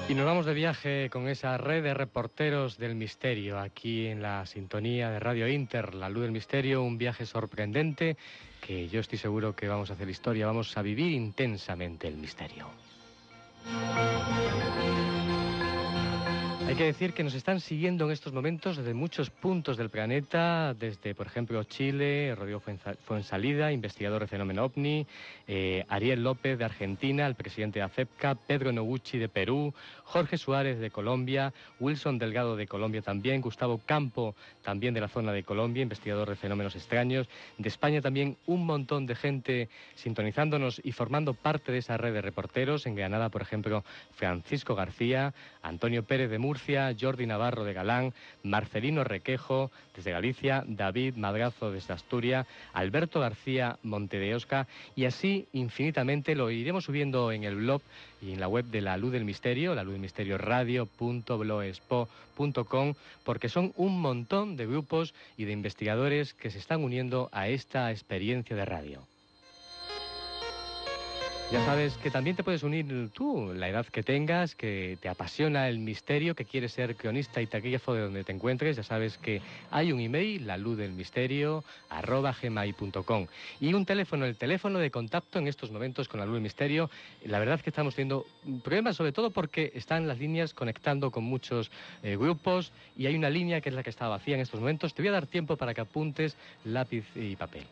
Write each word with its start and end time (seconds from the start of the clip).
Y 0.09 0.15
nos 0.15 0.27
vamos 0.27 0.45
de 0.45 0.53
viaje 0.53 1.09
con 1.11 1.29
esa 1.29 1.57
red 1.57 1.83
de 1.83 1.95
reporteros 1.95 2.77
del 2.77 2.95
misterio, 2.95 3.59
aquí 3.59 4.07
en 4.07 4.21
la 4.21 4.45
sintonía 4.45 5.09
de 5.09 5.19
Radio 5.19 5.49
Inter, 5.49 5.95
La 5.95 6.11
Luz 6.11 6.25
del 6.25 6.33
Misterio, 6.33 6.83
un 6.83 6.99
viaje 6.99 7.25
sorprendente 7.25 8.19
que 8.61 8.91
yo 8.91 9.01
estoy 9.01 9.17
seguro 9.17 9.57
que 9.57 9.69
vamos 9.69 9.89
a 9.89 9.95
hacer 9.95 10.11
historia, 10.11 10.47
vamos 10.47 10.77
a 10.77 10.83
vivir 10.83 11.13
intensamente 11.13 12.07
el 12.07 12.19
misterio. 12.19 12.67
Hay 16.73 16.79
que 16.79 16.85
decir 16.85 17.13
que 17.13 17.23
nos 17.23 17.35
están 17.35 17.61
siguiendo 17.61 18.07
en 18.07 18.13
estos 18.13 18.33
momentos 18.33 18.79
desde 18.79 18.95
muchos 18.95 19.29
puntos 19.29 19.77
del 19.77 19.91
planeta, 19.91 20.73
desde, 20.73 21.15
por 21.15 21.27
ejemplo, 21.27 21.63
Chile, 21.65 22.35
Rodrigo 22.35 22.63
Fuensalida, 23.05 23.71
investigador 23.71 24.23
de 24.23 24.27
fenómeno 24.27 24.65
OVNI, 24.65 25.07
eh, 25.47 25.85
Ariel 25.91 26.25
López 26.25 26.59
de 26.59 26.65
Argentina, 26.65 27.27
el 27.27 27.35
presidente 27.35 27.79
de 27.79 27.85
ACEPCA, 27.85 28.37
Pedro 28.37 28.73
Noguchi 28.73 29.19
de 29.19 29.29
Perú, 29.29 29.75
Jorge 30.13 30.37
Suárez 30.37 30.79
de 30.79 30.91
Colombia, 30.91 31.55
Wilson 31.81 32.19
Delgado 32.19 32.55
de 32.55 32.67
Colombia 32.67 33.01
también, 33.01 33.41
Gustavo 33.41 33.81
Campo 33.87 34.35
también 34.63 34.93
de 34.93 35.01
la 35.01 35.09
zona 35.09 35.33
de 35.33 35.43
Colombia, 35.43 35.83
investigador 35.83 36.29
de 36.29 36.37
fenómenos 36.37 36.77
extraños, 36.77 37.29
de 37.57 37.69
España 37.71 38.03
también 38.03 38.37
un 38.45 38.67
montón 38.67 39.07
de 39.07 39.15
gente 39.15 39.71
sintonizándonos 39.95 40.83
y 40.85 40.93
formando 40.93 41.33
parte 41.33 41.73
de 41.73 41.79
esa 41.79 41.97
red 41.97 42.13
de 42.13 42.21
reporteros, 42.21 42.85
en 42.85 42.95
Granada, 42.95 43.31
por 43.31 43.41
ejemplo, 43.41 43.85
Francisco 44.15 44.75
García, 44.75 45.33
Antonio 45.63 46.03
Pérez 46.03 46.31
de 46.31 46.39
Murcia, 46.39 46.95
Jordi 47.01 47.25
Navarro 47.25 47.65
de 47.65 47.73
Galán, 47.73 48.13
Marcelino 48.43 49.05
Requejo 49.05 49.71
desde 49.97 50.13
Galicia, 50.13 50.63
David 50.67 51.17
Madrazo 51.17 51.71
desde 51.73 51.95
Asturias, 51.95 52.47
Alberto 52.75 53.19
García 53.19 53.79
Monte 53.83 54.19
de 54.19 54.35
Osca. 54.35 54.67
Y 54.95 55.07
así 55.07 55.47
infinitamente 55.55 56.35
lo 56.35 56.51
iremos 56.51 56.85
subiendo 56.85 57.33
en 57.33 57.45
el 57.45 57.57
blog 57.57 57.81
y 58.21 58.33
en 58.33 58.41
la 58.41 58.49
web 58.49 58.67
de 58.67 58.81
La 58.81 58.97
Luz 58.97 59.13
del 59.13 59.25
Misterio, 59.25 59.75
la 59.75 59.83
luz 59.83 60.02
del 60.03 60.03
misterio 60.03 60.37
radio.blogspot.com, 60.37 62.95
porque 63.25 63.49
son 63.49 63.73
un 63.77 64.01
montón 64.01 64.57
de 64.57 64.67
grupos 64.67 65.15
y 65.37 65.45
de 65.45 65.53
investigadores 65.53 66.35
que 66.35 66.51
se 66.51 66.59
están 66.59 66.83
uniendo 66.83 67.29
a 67.31 67.47
esta 67.49 67.93
experiencia 67.93 68.57
de 68.57 68.65
radio. 68.65 69.07
Ya 71.53 71.63
sabes 71.67 71.99
que 71.99 72.11
también 72.11 72.35
te 72.35 72.43
puedes 72.43 72.63
unir 72.63 73.11
tú, 73.13 73.53
la 73.55 73.69
edad 73.69 73.85
que 73.85 74.03
tengas, 74.03 74.55
que 74.55 74.97
te 75.03 75.11
apasiona 75.11 75.69
el 75.69 75.81
misterio, 75.81 76.35
que 76.35 76.47
quieres 76.47 76.73
ser 76.73 76.97
cronista 76.97 77.43
y 77.43 77.47
taquígrafo 77.47 77.93
de 77.93 78.01
donde 78.01 78.25
te 78.25 78.33
encuentres. 78.33 78.77
Ya 78.77 78.83
sabes 78.83 79.19
que 79.19 79.43
hay 79.71 79.93
un 79.93 80.01
email, 80.01 80.47
la 80.47 80.57
luz 80.57 80.79
del 80.79 80.93
misterio, 80.93 81.63
arroba. 81.91 82.35
Y 83.61 83.75
un 83.75 83.85
teléfono, 83.85 84.25
el 84.25 84.37
teléfono 84.37 84.79
de 84.79 84.91
contacto 84.91 85.39
en 85.39 85.47
estos 85.47 85.71
momentos 85.71 86.09
con 86.09 86.21
la 86.21 86.25
luz 86.25 86.37
del 86.37 86.43
misterio. 86.43 86.89
La 87.27 87.39
verdad 87.39 87.57
es 87.57 87.63
que 87.63 87.69
estamos 87.69 87.95
teniendo 87.95 88.25
problemas, 88.65 88.97
sobre 88.97 89.13
todo 89.13 89.31
porque 89.31 89.73
están 89.75 90.09
las 90.09 90.19
líneas 90.19 90.55
conectando 90.55 91.11
con 91.11 91.25
muchos 91.25 91.71
eh, 92.03 92.17
grupos 92.17 92.73
y 92.97 93.05
hay 93.05 93.15
una 93.15 93.29
línea 93.29 93.61
que 93.61 93.69
es 93.69 93.75
la 93.75 93.83
que 93.83 93.91
está 93.91 94.09
vacía 94.09 94.37
en 94.37 94.41
estos 94.41 94.59
momentos. 94.59 94.95
Te 94.95 95.03
voy 95.03 95.11
a 95.11 95.13
dar 95.13 95.27
tiempo 95.27 95.59
para 95.59 95.75
que 95.75 95.83
apuntes 95.83 96.35
lápiz 96.65 97.05
y 97.15 97.37
papel. 97.37 97.65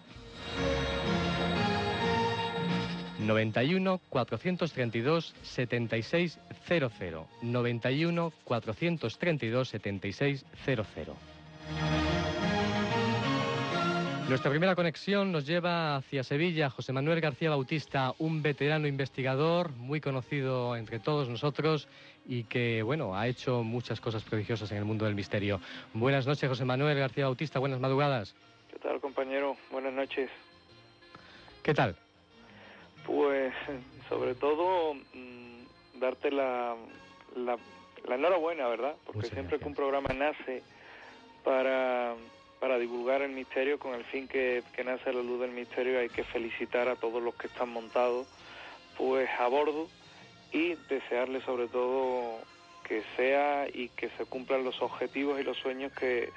91 3.21 4.01
432 4.09 5.35
7600. 5.43 7.27
91 7.43 8.33
432 8.45 9.69
7600. 9.69 11.17
Nuestra 14.29 14.51
primera 14.51 14.77
conexión 14.77 15.33
nos 15.33 15.45
lleva 15.45 15.97
hacia 15.97 16.23
Sevilla. 16.23 16.71
José 16.71 16.93
Manuel 16.93 17.21
García 17.21 17.51
Bautista, 17.51 18.15
un 18.19 18.43
veterano 18.43 18.87
investigador 18.87 19.73
muy 19.73 20.01
conocido 20.01 20.77
entre 20.77 21.01
todos 21.01 21.29
nosotros 21.29 21.89
y 22.27 22.45
que, 22.45 22.83
bueno, 22.83 23.17
ha 23.17 23.27
hecho 23.27 23.65
muchas 23.65 24.01
cosas 24.01 24.23
prodigiosas 24.23 24.71
en 24.71 24.79
el 24.79 24.85
mundo 24.85 25.05
del 25.05 25.17
misterio. 25.17 25.61
Buenas 25.95 26.29
noches, 26.29 26.49
José 26.49 26.65
Manuel 26.65 26.97
García 26.97 27.25
Bautista. 27.25 27.59
Buenas 27.59 27.81
madrugadas. 27.81 28.37
¿Qué 28.71 28.79
tal, 28.79 29.01
compañero? 29.01 29.57
Buenas 29.73 29.95
noches. 29.95 30.31
¿Qué 31.65 31.75
tal? 31.75 31.97
Pues 33.11 33.53
sobre 34.09 34.37
todo 34.37 34.95
mm, 34.95 35.99
darte 35.99 36.31
la, 36.31 36.77
la, 37.35 37.59
enhorabuena, 38.15 38.69
¿verdad? 38.69 38.95
Porque 39.05 39.27
siempre 39.27 39.59
que 39.59 39.67
un 39.67 39.75
programa 39.75 40.11
nace 40.15 40.63
para, 41.43 42.15
para 42.61 42.79
divulgar 42.79 43.23
el 43.23 43.33
misterio, 43.33 43.81
con 43.81 43.95
el 43.95 44.05
fin 44.05 44.29
que, 44.29 44.63
que 44.77 44.85
nace 44.85 45.13
la 45.13 45.23
luz 45.23 45.41
del 45.41 45.51
misterio, 45.51 45.99
hay 45.99 46.09
que 46.09 46.23
felicitar 46.23 46.89
a 46.89 46.95
todos 46.95 47.21
los 47.21 47.35
que 47.35 47.49
están 47.49 47.71
montados 47.71 48.29
pues 48.97 49.29
a 49.41 49.49
bordo 49.49 49.89
y 50.53 50.77
desearle 50.89 51.41
sobre 51.41 51.67
todo 51.67 52.39
que 52.87 53.03
sea 53.17 53.67
y 53.73 53.89
que 53.89 54.09
se 54.11 54.25
cumplan 54.25 54.63
los 54.63 54.81
objetivos 54.83 55.41
y 55.41 55.43
los 55.43 55.57
sueños 55.57 55.93
que, 55.95 56.31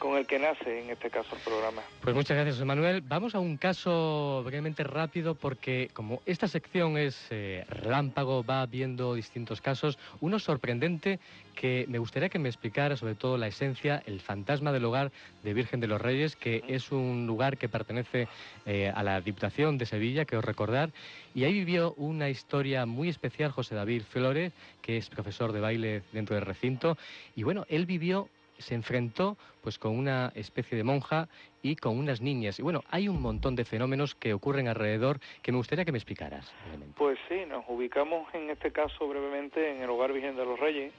con 0.00 0.16
el 0.16 0.26
que 0.26 0.38
nace 0.38 0.80
en 0.82 0.90
este 0.90 1.10
caso 1.10 1.36
el 1.36 1.42
programa. 1.42 1.82
Pues 2.00 2.16
muchas 2.16 2.34
gracias, 2.34 2.56
José 2.56 2.64
Manuel. 2.64 3.02
Vamos 3.02 3.34
a 3.34 3.38
un 3.38 3.58
caso 3.58 4.42
brevemente 4.44 4.82
rápido 4.82 5.34
porque 5.34 5.90
como 5.92 6.22
esta 6.24 6.48
sección 6.48 6.96
es 6.96 7.26
eh, 7.30 7.64
relámpago, 7.68 8.42
va 8.42 8.64
viendo 8.64 9.14
distintos 9.14 9.60
casos, 9.60 9.98
uno 10.20 10.38
sorprendente 10.38 11.20
que 11.54 11.84
me 11.88 11.98
gustaría 11.98 12.30
que 12.30 12.38
me 12.38 12.48
explicara 12.48 12.96
sobre 12.96 13.14
todo 13.14 13.36
la 13.36 13.46
esencia, 13.46 14.02
el 14.06 14.20
fantasma 14.20 14.72
del 14.72 14.86
hogar 14.86 15.12
de 15.42 15.52
Virgen 15.52 15.80
de 15.80 15.88
los 15.88 16.00
Reyes, 16.00 16.34
que 16.34 16.64
es 16.66 16.90
un 16.90 17.26
lugar 17.26 17.58
que 17.58 17.68
pertenece 17.68 18.26
eh, 18.64 18.90
a 18.94 19.02
la 19.02 19.20
Diputación 19.20 19.76
de 19.76 19.84
Sevilla, 19.84 20.24
que 20.24 20.38
os 20.38 20.44
recordar, 20.44 20.90
y 21.34 21.44
ahí 21.44 21.52
vivió 21.52 21.92
una 21.98 22.30
historia 22.30 22.86
muy 22.86 23.10
especial 23.10 23.50
José 23.50 23.74
David 23.74 24.04
Flores, 24.08 24.54
que 24.80 24.96
es 24.96 25.10
profesor 25.10 25.52
de 25.52 25.60
baile 25.60 26.02
dentro 26.12 26.34
del 26.34 26.46
recinto, 26.46 26.96
y 27.36 27.42
bueno, 27.42 27.66
él 27.68 27.84
vivió 27.84 28.30
se 28.60 28.74
enfrentó 28.74 29.36
pues 29.62 29.78
con 29.78 29.96
una 29.96 30.32
especie 30.34 30.76
de 30.76 30.84
monja 30.84 31.28
y 31.62 31.76
con 31.76 31.98
unas 31.98 32.20
niñas. 32.20 32.58
Y 32.58 32.62
bueno, 32.62 32.82
hay 32.90 33.08
un 33.08 33.20
montón 33.20 33.56
de 33.56 33.64
fenómenos 33.64 34.14
que 34.14 34.32
ocurren 34.32 34.68
alrededor 34.68 35.20
que 35.42 35.52
me 35.52 35.58
gustaría 35.58 35.84
que 35.84 35.92
me 35.92 35.98
explicaras. 35.98 36.52
Pues 36.96 37.18
sí, 37.28 37.44
nos 37.46 37.64
ubicamos 37.68 38.32
en 38.34 38.50
este 38.50 38.72
caso 38.72 39.06
brevemente 39.08 39.76
en 39.76 39.82
el 39.82 39.90
Hogar 39.90 40.12
Virgen 40.12 40.36
de 40.36 40.44
los 40.44 40.58
Reyes, 40.58 40.92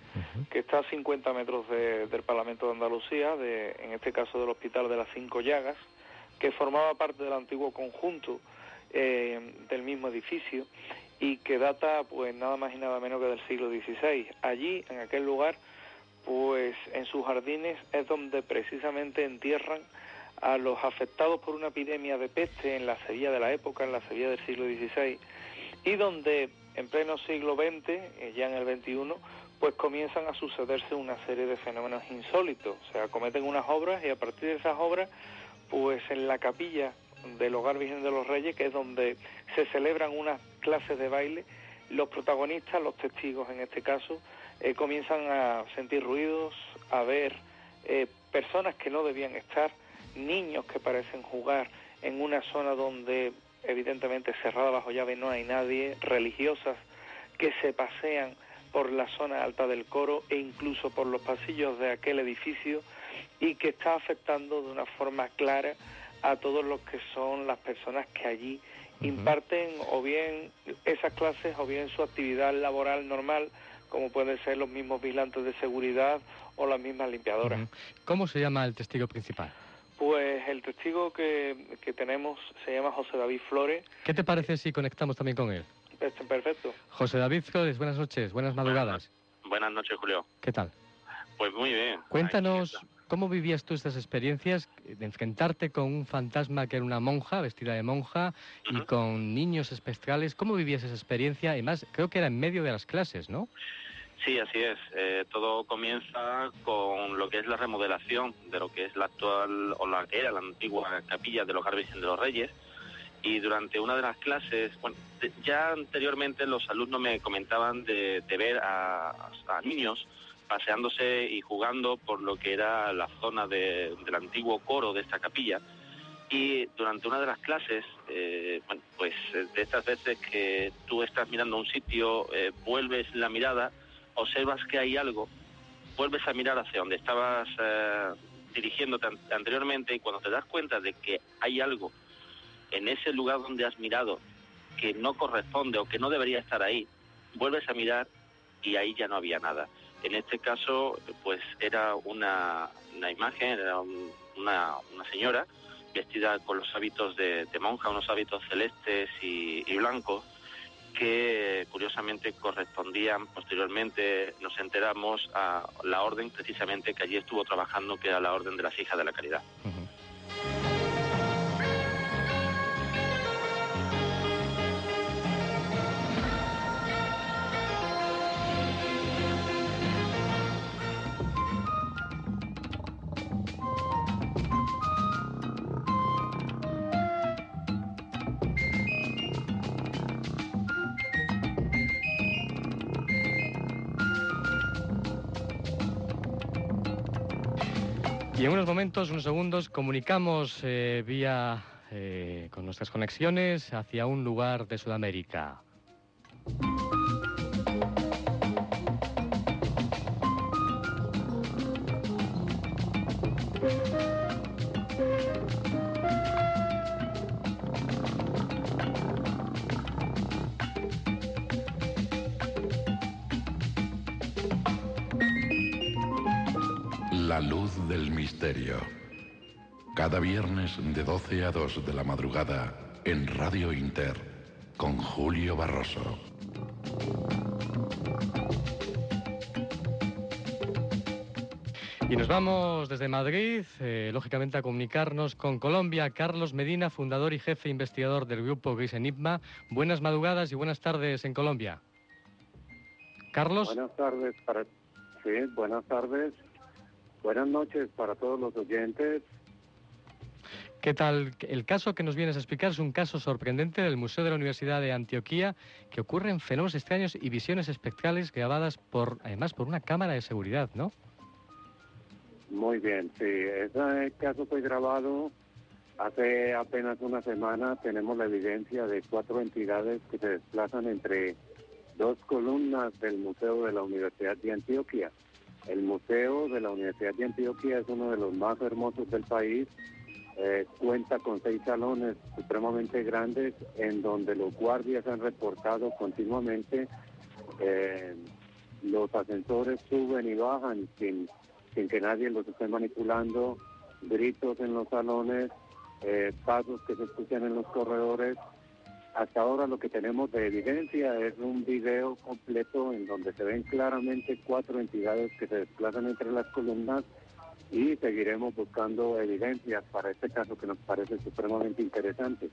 que 0.50 0.60
está 0.60 0.80
a 0.80 0.90
50 0.90 1.34
metros 1.34 1.68
del 1.70 2.24
Parlamento 2.24 2.68
de 2.68 2.74
Andalucía, 2.74 3.36
de, 3.36 3.76
en 3.80 3.94
este 3.94 4.12
caso 4.12 4.40
del 4.40 4.50
Hospital 4.50 4.90
de 4.90 4.98
las 4.98 5.08
Cinco 5.14 5.42
Llagas, 5.42 5.78
que 6.40 6.52
formaba 6.52 6.94
parte 6.96 7.24
del 7.24 7.34
antiguo 7.34 7.72
conjunto 7.72 8.40
eh, 8.94 9.40
del 9.70 9.84
mismo 9.84 10.08
edificio 10.10 10.66
y 11.20 11.38
que 11.38 11.60
data 11.60 12.02
pues 12.10 12.34
nada 12.36 12.58
más 12.58 12.74
y 12.74 12.78
nada 12.78 13.00
menos 13.00 13.22
que 13.22 13.28
del 13.28 13.48
siglo 13.48 13.70
XVI. 13.70 14.28
Allí, 14.42 14.84
en 14.90 15.00
aquel 15.00 15.24
lugar, 15.24 15.56
pues 16.26 16.76
en 16.94 17.06
sus 17.06 17.26
jardines 17.26 17.78
es 17.94 18.08
donde 18.08 18.42
precisamente 18.42 19.26
entierran 19.26 19.82
a 20.42 20.58
los 20.58 20.84
afectados 20.84 21.40
por 21.42 21.56
una 21.56 21.68
epidemia 21.68 22.18
de 22.18 22.30
peste 22.30 22.76
en 22.76 22.86
la 22.86 22.98
Sevilla 23.06 23.32
de 23.32 23.40
la 23.40 23.54
época, 23.54 23.84
en 23.84 23.92
la 23.92 24.02
Sevilla 24.02 24.30
del 24.30 24.46
siglo 24.46 24.66
XVI, 24.66 25.20
y 25.84 25.96
donde 25.96 26.50
en 26.76 26.88
pleno 26.88 27.18
siglo 27.20 27.56
XX, 27.56 27.90
eh, 27.90 28.34
ya 28.36 28.50
en 28.50 28.56
el 28.56 28.66
XXI, 28.66 29.14
pues 29.60 29.76
comienzan 29.76 30.26
a 30.28 30.34
sucederse 30.34 30.96
una 30.96 31.16
serie 31.26 31.46
de 31.46 31.58
fenómenos 31.58 32.04
insólitos, 32.10 32.76
o 32.90 32.92
sea, 32.92 33.08
cometen 33.10 33.44
unas 33.44 33.66
obras 33.68 34.04
y 34.04 34.10
a 34.10 34.16
partir 34.16 34.50
de 34.50 34.56
esas 34.56 34.76
obras, 34.80 35.10
pues 35.70 36.02
en 36.10 36.28
la 36.28 36.40
capilla 36.40 36.94
del 37.38 37.54
Hogar 37.54 37.78
Virgen 37.78 38.02
de 38.02 38.10
los 38.10 38.26
Reyes, 38.26 38.56
que 38.56 38.66
es 38.66 38.74
donde 38.74 39.18
se 39.56 39.66
celebran 39.68 40.18
unas 40.18 40.42
clases 40.62 40.98
de 40.98 41.08
baile, 41.10 41.46
los 41.92 42.10
protagonistas, 42.10 42.82
los 42.82 42.96
testigos 42.96 43.50
en 43.50 43.60
este 43.60 43.82
caso, 43.84 44.20
eh, 44.62 44.74
comienzan 44.76 45.30
a 45.30 45.64
sentir 45.76 46.04
ruidos, 46.04 46.54
a 46.90 47.04
ver 47.04 47.36
eh, 47.86 48.08
personas 48.32 48.76
que 48.76 48.90
no 48.90 49.04
debían 49.04 49.36
estar, 49.36 49.72
niños 50.16 50.66
que 50.66 50.80
parecen 50.80 51.22
jugar 51.22 51.70
en 52.02 52.22
una 52.22 52.42
zona 52.52 52.72
donde 52.72 53.34
evidentemente 53.64 54.34
cerrada 54.42 54.72
bajo 54.72 54.92
llave 54.92 55.16
no 55.16 55.30
hay 55.30 55.44
nadie, 55.44 55.96
religiosas 56.02 56.78
que 57.38 57.54
se 57.62 57.74
pasean 57.74 58.36
por 58.72 58.92
la 58.92 59.08
zona 59.18 59.44
alta 59.44 59.68
del 59.68 59.86
coro 59.86 60.24
e 60.30 60.38
incluso 60.38 60.90
por 60.90 61.08
los 61.08 61.22
pasillos 61.22 61.78
de 61.80 61.92
aquel 61.92 62.20
edificio 62.20 62.82
y 63.40 63.56
que 63.56 63.70
está 63.70 63.96
afectando 63.96 64.62
de 64.62 64.72
una 64.72 64.86
forma 64.86 65.28
clara 65.30 65.74
a 66.22 66.36
todos 66.36 66.64
los 66.64 66.80
que 66.82 67.00
son 67.14 67.48
las 67.48 67.58
personas 67.60 68.08
que 68.08 68.28
allí 68.28 68.62
imparten 69.02 69.70
o 69.90 70.02
bien 70.02 70.52
esas 70.86 71.14
clases 71.14 71.58
o 71.58 71.66
bien 71.66 71.90
su 71.90 72.04
actividad 72.04 72.54
laboral 72.54 73.08
normal, 73.08 73.50
como 73.92 74.10
pueden 74.10 74.42
ser 74.44 74.58
los 74.58 74.70
mismos 74.70 75.02
vigilantes 75.02 75.44
de 75.44 75.54
seguridad 75.56 76.22
o 76.56 76.66
las 76.66 76.80
mismas 76.80 77.12
limpiadoras. 77.12 77.70
¿Cómo 78.06 78.26
se 78.26 78.40
llama 78.40 78.66
el 78.66 78.74
testigo 78.74 79.06
principal? 79.06 79.52
Pues 79.98 80.48
el 80.48 80.62
testigo 80.64 81.12
que, 81.12 81.78
que 81.82 81.94
tenemos 81.94 82.40
se 82.66 82.74
llama 82.74 82.92
José 82.92 83.18
David 83.18 83.42
Flores. 83.50 83.86
¿Qué 84.04 84.14
te 84.14 84.24
parece 84.24 84.58
si 84.58 84.72
conectamos 84.72 85.16
también 85.16 85.36
con 85.36 85.52
él? 85.52 85.64
Este, 86.00 86.24
perfecto. 86.24 86.74
José 86.90 87.20
David 87.20 87.44
Flores, 87.44 87.78
buenas 87.78 87.98
noches, 87.98 88.32
buenas 88.32 88.56
madrugadas. 88.56 89.12
Buenas 89.46 89.72
noches, 89.74 89.98
Julio. 90.00 90.26
¿Qué 90.40 90.52
tal? 90.52 90.72
Pues 91.38 91.54
muy 91.54 91.74
bien. 91.74 92.00
Cuéntanos 92.08 92.80
cómo 93.12 93.28
vivías 93.28 93.66
tú 93.66 93.74
estas 93.74 93.98
experiencias 93.98 94.70
de 94.86 95.04
enfrentarte 95.04 95.70
con 95.70 95.84
un 95.84 96.06
fantasma 96.06 96.68
que 96.68 96.78
era 96.78 96.86
una 96.86 97.02
monja, 97.02 97.42
vestida 97.42 97.74
de 97.74 97.84
monja, 97.84 98.34
y 98.70 98.80
con 98.86 99.36
niños 99.36 99.74
espectrales. 99.74 100.34
¿Cómo 100.34 100.56
vivías 100.56 100.82
esa 100.84 100.94
experiencia? 100.94 101.58
Y 101.58 101.62
más, 101.62 101.86
creo 101.92 102.10
que 102.10 102.20
era 102.20 102.28
en 102.28 102.40
medio 102.40 102.64
de 102.64 102.72
las 102.72 102.86
clases, 102.86 103.30
¿no? 103.30 103.50
Sí, 104.24 104.40
así 104.40 104.60
es. 104.60 104.78
Eh, 104.96 105.26
todo 105.30 105.66
comienza 105.66 106.52
con 106.64 107.18
lo 107.18 107.30
que 107.30 107.40
es 107.40 107.48
la 107.48 107.58
remodelación 107.58 108.34
de 108.50 108.60
lo 108.60 108.72
que 108.72 108.86
es 108.86 108.96
la 108.96 109.06
actual, 109.06 109.76
o 109.78 109.86
la 109.88 110.08
que 110.08 110.18
era 110.18 110.32
la 110.32 110.40
antigua 110.40 111.02
capilla 111.06 111.44
del 111.44 111.58
Hogar 111.58 111.76
Virgen 111.76 112.00
de 112.00 112.08
los 112.08 112.18
Reyes. 112.18 112.50
Y 113.24 113.40
durante 113.40 113.78
una 113.78 113.98
de 113.98 114.04
las 114.04 114.16
clases, 114.20 114.72
bueno, 114.80 114.96
ya 115.44 115.74
anteriormente 115.74 116.46
los 116.46 116.70
alumnos 116.70 117.02
me 117.02 117.20
comentaban 117.20 117.84
de, 117.84 118.24
ver 118.38 118.58
a, 118.64 119.14
niños 119.66 120.08
paseándose 120.52 121.30
y 121.32 121.40
jugando 121.40 121.96
por 121.96 122.22
lo 122.22 122.36
que 122.36 122.52
era 122.52 122.92
la 122.92 123.08
zona 123.22 123.48
del 123.48 124.14
antiguo 124.14 124.60
coro 124.60 124.92
de 124.92 125.00
esta 125.00 125.18
capilla. 125.18 125.62
Y 126.30 126.66
durante 126.78 127.08
una 127.08 127.22
de 127.22 127.26
las 127.26 127.40
clases, 127.40 127.86
eh, 128.10 128.62
pues 128.98 129.14
de 129.32 129.62
estas 129.62 129.86
veces 129.86 130.18
que 130.18 130.74
tú 130.88 131.04
estás 131.04 131.30
mirando 131.30 131.56
un 131.56 131.66
sitio, 131.66 132.28
eh, 132.34 132.52
vuelves 132.66 133.16
la 133.16 133.30
mirada 133.30 133.72
observas 134.16 134.60
que 134.66 134.78
hay 134.78 134.98
algo, 134.98 135.30
vuelves 135.96 136.28
a 136.28 136.34
mirar 136.34 136.60
hacia 136.60 136.80
donde 136.80 136.98
estabas 136.98 137.48
eh, 137.58 138.10
dirigiéndote 138.54 139.08
anteriormente 139.34 139.96
y 139.96 140.00
cuando 140.02 140.20
te 140.20 140.30
das 140.30 140.44
cuenta 140.44 140.82
de 140.82 140.92
que 140.96 141.22
hay 141.40 141.62
algo 141.62 141.94
en 142.72 142.90
ese 142.90 143.14
lugar 143.14 143.40
donde 143.40 143.66
has 143.66 143.80
mirado 143.80 144.20
que 144.76 144.94
no 144.94 145.14
corresponde 145.14 145.80
o 145.80 145.86
que 145.86 145.98
no 145.98 146.10
debería 146.10 146.40
estar 146.40 146.62
ahí, 146.62 146.88
vuelves 147.36 147.70
a 147.70 147.74
mirar 147.74 148.10
y 148.62 148.76
ahí 148.76 148.94
ya 148.98 149.08
no 149.08 149.16
había 149.16 149.40
nada. 149.40 149.70
En 150.04 150.16
este 150.16 150.40
caso, 150.40 151.00
pues 151.24 151.42
era 151.60 151.96
una, 151.96 152.70
imagen, 153.12 153.60
era 153.60 153.80
una, 153.80 154.78
señora 155.12 155.46
vestida 155.94 156.40
con 156.40 156.58
los 156.58 156.74
hábitos 156.74 157.16
de, 157.18 157.48
monja, 157.60 157.90
unos 157.90 158.10
hábitos 158.10 158.42
celestes 158.50 159.10
y 159.22 159.76
blancos, 159.76 160.24
que 160.94 161.68
curiosamente 161.72 162.34
correspondían 162.34 163.28
posteriormente, 163.28 164.36
nos 164.40 164.58
enteramos, 164.60 165.30
a 165.34 165.68
la 165.84 166.04
orden 166.04 166.30
precisamente 166.30 166.94
que 166.94 167.04
allí 167.04 167.18
estuvo 167.18 167.44
trabajando, 167.44 167.98
que 167.98 168.10
era 168.10 168.20
la 168.20 168.34
orden 168.34 168.58
de 168.58 168.64
las 168.64 168.78
hijas 168.80 168.98
de 168.98 169.04
la 169.04 169.12
caridad. 169.12 169.42
Y 198.42 198.46
en 198.46 198.54
unos 198.54 198.66
momentos, 198.66 199.12
unos 199.12 199.22
segundos, 199.22 199.70
comunicamos 199.70 200.62
eh, 200.64 201.04
vía 201.06 201.64
eh, 201.92 202.48
con 202.50 202.66
nuestras 202.66 202.90
conexiones 202.90 203.72
hacia 203.72 204.08
un 204.08 204.24
lugar 204.24 204.68
de 204.68 204.80
Sudamérica. 204.80 205.62
Del 227.92 228.10
misterio. 228.10 228.78
Cada 229.98 230.22
viernes 230.22 230.80
de 230.96 231.04
12 231.04 231.44
a 231.44 231.52
2 231.52 231.86
de 231.86 231.94
la 231.94 232.06
madrugada 232.06 232.74
en 233.04 233.28
Radio 233.28 233.74
Inter 233.74 234.16
con 234.78 234.96
Julio 234.96 235.58
Barroso. 235.58 236.18
Y 242.10 242.16
nos 242.16 242.30
vamos 242.30 242.88
desde 242.88 243.10
Madrid, 243.10 243.66
eh, 243.82 244.12
lógicamente, 244.14 244.58
a 244.58 244.62
comunicarnos 244.62 245.36
con 245.36 245.60
Colombia. 245.60 246.12
Carlos 246.12 246.54
Medina, 246.54 246.90
fundador 246.90 247.34
y 247.34 247.40
jefe 247.40 247.68
investigador 247.68 248.26
del 248.26 248.42
grupo 248.46 248.74
Gris 248.78 248.94
Enigma. 248.94 249.42
Buenas 249.70 250.00
madrugadas 250.00 250.50
y 250.54 250.56
buenas 250.56 250.80
tardes 250.80 251.26
en 251.26 251.34
Colombia. 251.34 251.82
Carlos. 253.34 253.68
Buenas 253.68 253.94
tardes 253.98 254.34
para. 254.46 254.64
Sí, 254.64 255.46
buenas 255.56 255.84
tardes. 255.86 256.34
Buenas 257.24 257.48
noches 257.48 257.90
para 257.96 258.16
todos 258.16 258.40
los 258.40 258.56
oyentes. 258.56 259.22
¿Qué 260.82 260.96
tal? 260.96 261.34
El 261.42 261.66
caso 261.66 261.94
que 261.94 262.02
nos 262.02 262.16
vienes 262.16 262.36
a 262.36 262.40
explicar 262.40 262.72
es 262.72 262.80
un 262.80 262.92
caso 262.92 263.20
sorprendente 263.20 263.84
del 263.84 263.98
Museo 263.98 264.24
de 264.24 264.32
la 264.32 264.36
Universidad 264.36 264.82
de 264.82 264.92
Antioquía 264.92 265.56
que 265.92 266.02
ocurren 266.02 266.40
fenómenos 266.40 266.74
extraños 266.74 267.16
y 267.20 267.30
visiones 267.30 267.70
espectrales 267.70 268.32
grabadas 268.32 268.78
por, 268.78 269.20
además, 269.24 269.54
por 269.54 269.68
una 269.68 269.80
cámara 269.80 270.14
de 270.14 270.22
seguridad, 270.22 270.72
¿no? 270.74 270.92
Muy 272.50 272.80
bien, 272.80 273.12
sí. 273.20 273.26
Ese 273.26 274.12
caso 274.18 274.48
fue 274.48 274.62
grabado 274.62 275.32
hace 276.00 276.56
apenas 276.56 276.98
una 277.02 277.22
semana. 277.22 277.76
Tenemos 277.76 278.18
la 278.18 278.26
evidencia 278.26 278.88
de 278.88 279.04
cuatro 279.04 279.40
entidades 279.40 280.02
que 280.10 280.18
se 280.18 280.30
desplazan 280.30 280.88
entre 280.88 281.36
dos 281.98 282.18
columnas 282.26 283.00
del 283.00 283.20
Museo 283.20 283.66
de 283.66 283.74
la 283.74 283.84
Universidad 283.84 284.36
de 284.38 284.52
Antioquia. 284.52 285.12
El 285.68 285.84
Museo 285.84 286.48
de 286.50 286.62
la 286.62 286.72
Universidad 286.72 287.14
de 287.16 287.26
Antioquia 287.26 287.80
es 287.80 287.88
uno 287.88 288.12
de 288.12 288.18
los 288.18 288.34
más 288.34 288.60
hermosos 288.62 289.10
del 289.12 289.24
país. 289.24 289.68
Eh, 290.38 290.66
cuenta 290.80 291.20
con 291.20 291.42
seis 291.42 291.62
salones 291.66 292.16
supremamente 292.36 293.04
grandes 293.04 293.54
en 293.78 294.02
donde 294.02 294.36
los 294.36 294.54
guardias 294.56 295.06
han 295.08 295.20
reportado 295.20 295.92
continuamente. 295.92 296.88
Eh, 297.60 298.16
los 298.82 299.14
ascensores 299.14 299.80
suben 299.90 300.28
y 300.28 300.34
bajan 300.34 300.88
sin, 300.98 301.30
sin 301.76 301.88
que 301.88 302.02
nadie 302.02 302.30
los 302.30 302.48
esté 302.48 302.68
manipulando, 302.68 303.58
gritos 304.02 304.60
en 304.60 304.74
los 304.74 304.88
salones, 304.90 305.52
eh, 306.02 306.34
pasos 306.46 306.82
que 306.88 306.96
se 306.96 307.04
escuchan 307.04 307.46
en 307.46 307.56
los 307.56 307.68
corredores, 307.68 308.38
hasta 309.16 309.42
ahora 309.42 309.68
lo 309.68 309.78
que 309.78 309.90
tenemos 309.90 310.32
de 310.32 310.48
evidencia 310.48 311.20
es 311.20 311.38
un 311.38 311.66
video 311.66 312.16
completo 312.16 312.94
en 312.94 313.06
donde 313.06 313.34
se 313.34 313.44
ven 313.44 313.64
claramente 313.64 314.40
cuatro 314.46 314.80
entidades 314.80 315.32
que 315.40 315.48
se 315.48 315.58
desplazan 315.58 316.08
entre 316.08 316.32
las 316.32 316.46
columnas 316.48 317.04
y 317.72 317.96
seguiremos 317.98 318.56
buscando 318.56 319.20
evidencias 319.20 319.84
para 319.92 320.12
este 320.12 320.30
caso 320.30 320.58
que 320.58 320.68
nos 320.68 320.78
parece 320.80 321.18
supremamente 321.20 321.82
interesante. 321.82 322.50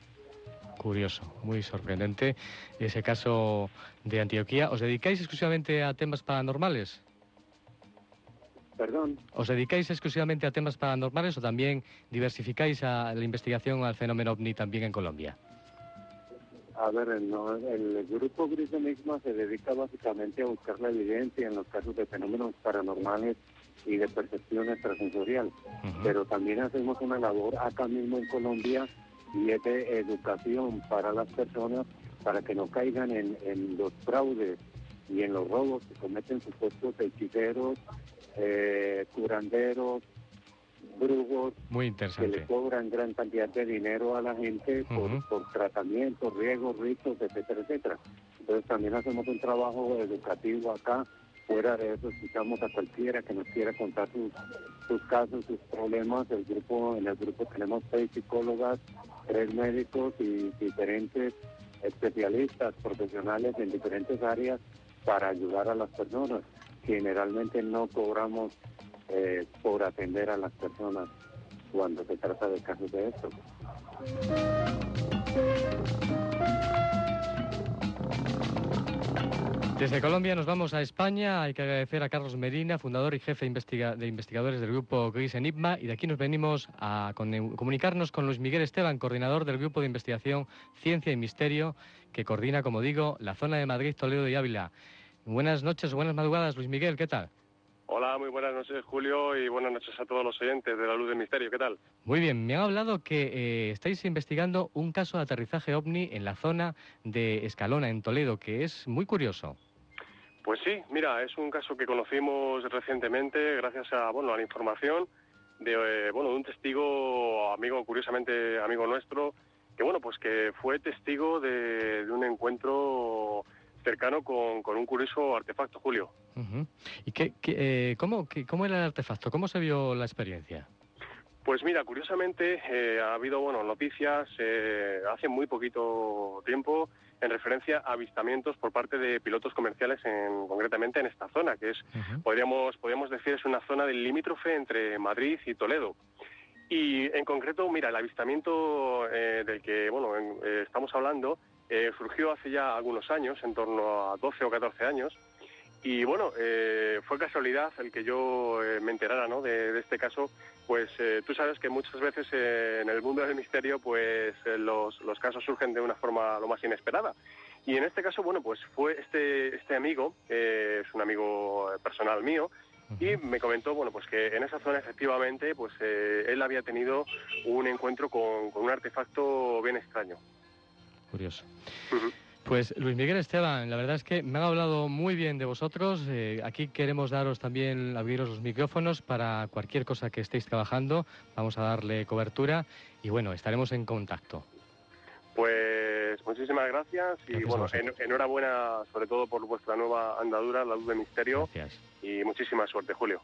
Curioso, 0.79 1.23
muy 1.43 1.63
sorprendente 1.63 2.37
ese 2.79 3.03
caso 3.03 3.69
de 4.05 4.21
Antioquía. 4.21 4.71
¿Os 4.71 4.81
dedicáis 4.81 5.19
exclusivamente 5.19 5.83
a 5.83 5.95
temas 5.95 6.23
paranormales? 6.23 7.03
Perdón. 8.77 9.19
¿Os 9.33 9.49
dedicáis 9.49 9.91
exclusivamente 9.91 10.47
a 10.47 10.53
temas 10.53 10.79
paranormales 10.79 11.37
o 11.37 11.41
también 11.41 11.83
diversificáis 12.11 12.85
a 12.85 13.13
la 13.13 13.25
investigación 13.25 13.83
al 13.83 13.97
fenómeno 13.97 14.33
ovni 14.33 14.55
también 14.55 14.85
en 14.85 14.93
Colombia? 14.93 15.37
A 16.81 16.91
ver, 16.93 17.09
el 17.09 18.07
grupo 18.09 18.47
Gris 18.49 18.72
Enigma 18.72 19.18
se 19.20 19.33
dedica 19.33 19.74
básicamente 19.74 20.43
a 20.43 20.47
buscar 20.47 20.81
la 20.81 20.91
evidencia 20.91 21.49
en 21.49 21.57
los 21.57 21.66
casos 21.66 21.97
de 21.97 22.07
fenómenos 22.07 22.55
paranormales 22.62 23.37
y 23.85 23.97
de 23.97 24.07
percepción 24.09 24.68
extrasensorial, 24.68 25.51
pero 26.05 26.24
también 26.24 26.61
hacemos 26.61 26.97
una 27.01 27.18
labor 27.18 27.57
acá 27.59 27.89
mismo 27.89 28.18
en 28.18 28.29
Colombia 28.29 28.89
y 29.35 29.51
es 29.51 29.62
de 29.64 29.99
educación 29.99 30.81
para 30.89 31.12
las 31.12 31.29
personas 31.33 31.85
para 32.22 32.43
que 32.43 32.55
no 32.55 32.68
caigan 32.68 33.11
en, 33.11 33.76
los 33.76 33.93
fraudes 34.05 34.59
y 35.09 35.22
en 35.22 35.33
los 35.33 35.49
robos 35.49 35.83
que 35.87 35.95
cometen 35.95 36.41
supuestos 36.41 36.95
hechiceros, 37.01 37.79
eh, 38.37 39.07
curanderos, 39.14 40.03
brujos 40.99 41.55
Muy 41.70 41.86
que 41.86 41.88
interesante. 41.90 42.38
le 42.40 42.46
cobran 42.46 42.90
gran 42.90 43.14
cantidad 43.14 43.49
de 43.49 43.64
dinero 43.66 44.16
a 44.16 44.22
la 44.22 44.34
gente 44.34 44.84
por, 44.84 45.11
Ujú. 45.12 45.22
por 45.28 45.53
tratamientos, 45.53 46.34
riegos, 46.36 46.76
ritos, 46.78 47.16
etcétera, 47.20 47.61
etcétera. 47.61 47.99
Entonces 48.40 48.64
también 48.66 48.94
hacemos 48.94 49.26
un 49.28 49.40
trabajo 49.40 49.96
educativo 50.01 50.72
acá. 50.72 51.07
Fuera 51.46 51.76
de 51.78 51.94
eso, 51.94 52.11
escuchamos 52.11 52.62
a 52.62 52.68
cualquiera 52.68 53.22
que 53.22 53.32
nos 53.32 53.46
quiera 53.49 53.72
contar 53.72 54.07
sus, 54.12 54.30
sus 54.86 55.03
casos, 55.09 55.44
sus 55.46 55.59
problemas. 55.70 56.30
El 56.30 56.44
grupo, 56.44 56.94
en 56.96 57.07
el 57.07 57.16
grupo 57.16 57.46
tenemos 57.46 57.82
seis 57.90 58.11
psicólogas, 58.12 58.78
tres 59.26 59.55
médicos 59.55 60.12
y 60.18 60.51
diferentes 60.61 61.32
especialistas 61.82 62.74
profesionales 62.82 63.55
en 63.59 63.70
diferentes 63.70 64.22
áreas 64.22 64.61
para 65.05 65.28
ayudar 65.28 65.68
a 65.68 65.74
las 65.74 65.88
personas. 65.90 66.42
Generalmente 66.84 67.62
no 67.62 67.86
cobramos 67.86 68.53
eh, 69.09 69.47
por 69.63 69.83
atender 69.83 70.31
a 70.31 70.37
las 70.37 70.53
personas 70.53 71.09
cuando 71.73 72.05
se 72.05 72.17
trata 72.17 72.49
de 72.49 72.61
casos 72.63 72.91
de 72.93 73.09
esto. 73.09 73.29
Desde 79.79 80.01
Colombia 80.01 80.35
nos 80.35 80.45
vamos 80.45 80.75
a 80.75 80.83
España. 80.83 81.41
Hay 81.41 81.55
que 81.55 81.63
agradecer 81.63 82.03
a 82.03 82.09
Carlos 82.09 82.37
Medina, 82.37 82.79
fundador 82.79 83.15
y 83.15 83.21
jefe 83.21 83.49
de 83.49 84.07
investigadores 84.09 84.61
del 84.61 84.71
grupo 84.71 85.13
GRIS 85.13 85.37
Enigma. 85.37 85.79
Y 85.81 85.87
de 85.87 85.93
aquí 85.93 86.09
nos 86.09 86.19
venimos 86.19 86.69
a 86.81 87.13
comunicarnos 87.15 88.11
con 88.11 88.27
Luis 88.27 88.41
Miguel 88.41 88.63
Esteban, 88.63 88.99
coordinador 88.99 89.45
del 89.45 89.59
grupo 89.59 89.79
de 89.79 89.87
investigación 89.87 90.49
Ciencia 90.83 91.13
y 91.13 91.17
Misterio, 91.17 91.77
que 92.13 92.25
coordina, 92.25 92.65
como 92.65 92.81
digo, 92.81 93.17
la 93.21 93.37
zona 93.37 93.59
de 93.59 93.67
Madrid, 93.67 93.95
Toledo 93.95 94.27
y 94.27 94.35
Ávila. 94.35 94.73
Buenas 95.25 95.63
noches 95.63 95.93
o 95.93 95.97
buenas 95.97 96.17
madrugadas, 96.17 96.57
Luis 96.57 96.69
Miguel, 96.69 96.97
¿qué 96.97 97.07
tal? 97.07 97.31
Hola, 97.91 98.18
muy 98.18 98.28
buenas 98.28 98.53
noches 98.53 98.84
Julio 98.84 99.34
y 99.34 99.49
buenas 99.49 99.72
noches 99.72 99.99
a 99.99 100.05
todos 100.05 100.22
los 100.22 100.39
oyentes 100.43 100.76
de 100.76 100.86
La 100.86 100.95
Luz 100.95 101.09
del 101.09 101.16
Misterio. 101.16 101.51
¿Qué 101.51 101.57
tal? 101.57 101.78
Muy 102.05 102.20
bien, 102.20 102.47
me 102.47 102.55
han 102.55 102.64
hablado 102.64 103.03
que 103.03 103.22
eh, 103.32 103.70
estáis 103.70 104.05
investigando 104.05 104.70
un 104.74 104.93
caso 104.93 105.16
de 105.16 105.22
aterrizaje 105.22 105.74
ovni 105.74 106.11
en 106.12 106.22
la 106.22 106.36
zona 106.36 106.74
de 107.03 107.47
Escalona, 107.47 107.89
en 107.89 108.03
Toledo, 108.03 108.36
que 108.36 108.62
es 108.62 108.86
muy 108.86 109.07
curioso. 109.07 109.57
Pues 110.45 110.61
sí, 110.64 110.82
mira, 110.91 111.22
es 111.22 111.34
un 111.39 111.51
caso 111.51 111.78
que 111.78 111.86
conocimos 111.86 112.62
recientemente 112.64 113.57
gracias 113.57 113.91
a, 113.95 114.11
bueno, 114.11 114.34
a 114.34 114.36
la 114.36 114.43
información 114.43 115.09
de, 115.59 115.72
eh, 115.72 116.11
bueno, 116.11 116.28
de 116.28 116.36
un 116.36 116.45
testigo, 116.45 117.55
amigo, 117.55 117.82
curiosamente 117.86 118.61
amigo 118.61 118.86
nuestro, 118.86 119.32
que 119.78 119.82
bueno, 119.82 119.99
pues 119.99 120.18
que 120.18 120.53
fue 120.61 120.78
testigo 120.78 121.41
de, 121.41 122.05
de 122.05 122.12
un 122.12 122.22
encuentro 122.22 123.47
cercano 123.89 124.22
con, 124.22 124.62
con 124.62 124.76
un 124.76 124.84
curioso 124.86 125.34
artefacto, 125.36 125.80
Julio. 125.80 126.11
¿Y 127.07 127.12
qué, 127.12 127.32
qué, 127.41 127.57
eh, 127.93 127.97
cómo, 127.97 128.28
qué- 128.28 128.45
cómo 128.47 128.66
era 128.66 128.76
el 128.78 128.84
artefacto? 128.84 129.30
¿Cómo 129.30 129.49
se 129.49 129.59
vio 129.59 129.95
la 129.95 130.05
experiencia? 130.05 130.68
Pues 131.45 131.62
mira, 131.64 131.82
curiosamente 131.84 132.61
eh, 132.70 133.01
ha 133.01 133.14
habido 133.14 133.41
bueno 133.41 133.62
noticias 133.62 134.28
eh, 134.39 135.01
hace 135.11 135.28
muy 135.28 135.47
poquito 135.47 136.43
tiempo 136.45 136.91
en 137.22 137.30
referencia 137.30 137.78
a 137.78 137.93
avistamientos 137.95 138.57
por 138.59 138.70
parte 138.70 138.99
de 138.99 139.18
pilotos 139.20 139.55
comerciales, 139.55 139.99
en, 140.05 140.47
concretamente 140.47 141.01
en 141.01 141.07
esta 141.07 141.26
zona, 141.30 141.57
que 141.57 141.70
es 141.70 141.78
podríamos 142.22 142.76
podríamos 142.76 143.09
decir 143.11 143.32
es 143.34 143.45
una 143.47 143.61
zona 143.66 143.86
del 143.86 144.05
limítrofe 144.05 144.55
entre 144.55 144.99
Madrid 144.99 145.39
y 145.47 145.55
Toledo. 145.55 145.97
Y 146.68 147.07
en 147.16 147.24
concreto, 147.24 147.66
mira, 147.70 147.89
el 147.89 147.97
avistamiento 147.97 149.09
eh, 149.11 149.43
del 149.47 149.62
que 149.62 149.89
bueno 149.89 150.14
en- 150.16 150.39
eh, 150.45 150.62
estamos 150.66 150.95
hablando 150.95 151.39
eh, 151.69 151.91
surgió 151.97 152.33
hace 152.33 152.51
ya 152.51 152.77
algunos 152.77 153.11
años, 153.11 153.39
en 153.43 153.55
torno 153.55 154.12
a 154.12 154.16
12 154.16 154.45
o 154.45 154.51
14 154.51 154.85
años. 154.85 155.16
Y 155.83 156.05
bueno, 156.05 156.33
eh, 156.37 157.01
fue 157.05 157.19
casualidad 157.19 157.73
el 157.79 157.93
que 157.93 158.03
yo 158.03 158.62
eh, 158.64 158.81
me 158.81 158.91
enterara 158.91 159.29
¿no? 159.29 159.41
de, 159.41 159.73
de 159.73 159.81
este 159.81 159.97
caso, 159.97 160.29
pues 160.66 160.91
tú 161.25 161.35
sabes 161.35 161.59
que 161.59 161.71
muchas 161.71 161.99
veces 162.01 162.27
en 162.33 162.91
el 162.91 163.01
mundo 163.01 163.25
del 163.25 163.35
misterio 163.35 163.79
pues 163.79 164.35
los, 164.59 165.01
los 165.01 165.19
casos 165.19 165.43
surgen 165.43 165.73
de 165.73 165.81
una 165.81 165.95
forma 165.95 166.39
lo 166.41 166.47
más 166.47 166.62
inesperada. 166.62 167.14
Y 167.64 167.77
en 167.77 167.85
este 167.85 168.03
caso, 168.03 168.23
bueno, 168.23 168.43
pues 168.43 168.61
fue 168.75 169.01
este, 169.01 169.55
este 169.57 169.77
amigo, 169.77 170.14
es 170.29 170.93
un 170.93 171.01
amigo 171.01 171.71
personal 171.83 172.23
mío, 172.23 172.51
y 173.01 173.16
me 173.19 173.39
comentó, 173.39 173.75
bueno, 173.75 173.93
pues 173.93 174.07
que 174.07 174.29
en 174.29 174.43
esa 174.43 174.59
zona 174.61 174.79
efectivamente, 174.79 175.55
pues 175.55 175.73
eh, 175.81 176.25
él 176.29 176.41
había 176.41 176.62
tenido 176.62 177.05
un 177.45 177.66
encuentro 177.66 178.09
con, 178.09 178.51
con 178.51 178.64
un 178.64 178.71
artefacto 178.71 179.61
bien 179.62 179.77
extraño. 179.77 180.16
Curioso. 181.11 181.45
Pues 182.45 182.73
Luis 182.79 182.97
Miguel 182.97 183.19
Esteban, 183.19 183.69
la 183.69 183.77
verdad 183.77 183.97
es 183.97 184.05
que 184.05 184.23
me 184.23 184.39
han 184.39 184.45
hablado 184.47 184.89
muy 184.89 185.15
bien 185.17 185.37
de 185.37 185.45
vosotros. 185.45 186.03
Eh, 186.09 186.41
aquí 186.43 186.69
queremos 186.69 187.11
daros 187.11 187.39
también, 187.39 187.95
abriros 187.97 188.29
los 188.31 188.41
micrófonos 188.41 189.03
para 189.03 189.49
cualquier 189.51 189.85
cosa 189.85 190.09
que 190.09 190.23
estéis 190.23 190.47
trabajando. 190.47 191.05
Vamos 191.37 191.59
a 191.59 191.63
darle 191.63 192.07
cobertura 192.07 192.65
y 193.03 193.11
bueno, 193.11 193.35
estaremos 193.35 193.73
en 193.73 193.85
contacto. 193.85 194.45
Pues 195.35 196.25
muchísimas 196.27 196.67
gracias 196.69 197.19
y 197.29 197.33
Gracias 197.33 197.49
bueno, 197.49 197.67
en- 197.73 198.03
enhorabuena 198.05 198.79
sobre 198.93 199.07
todo 199.07 199.27
por 199.27 199.47
vuestra 199.47 199.77
nueva 199.77 200.19
andadura, 200.21 200.65
La 200.65 200.75
Luz 200.75 200.87
del 200.89 200.99
Misterio. 200.99 201.49
Gracias. 201.55 201.79
Y 202.03 202.25
muchísima 202.25 202.67
suerte, 202.67 202.95
Julio. 202.95 203.21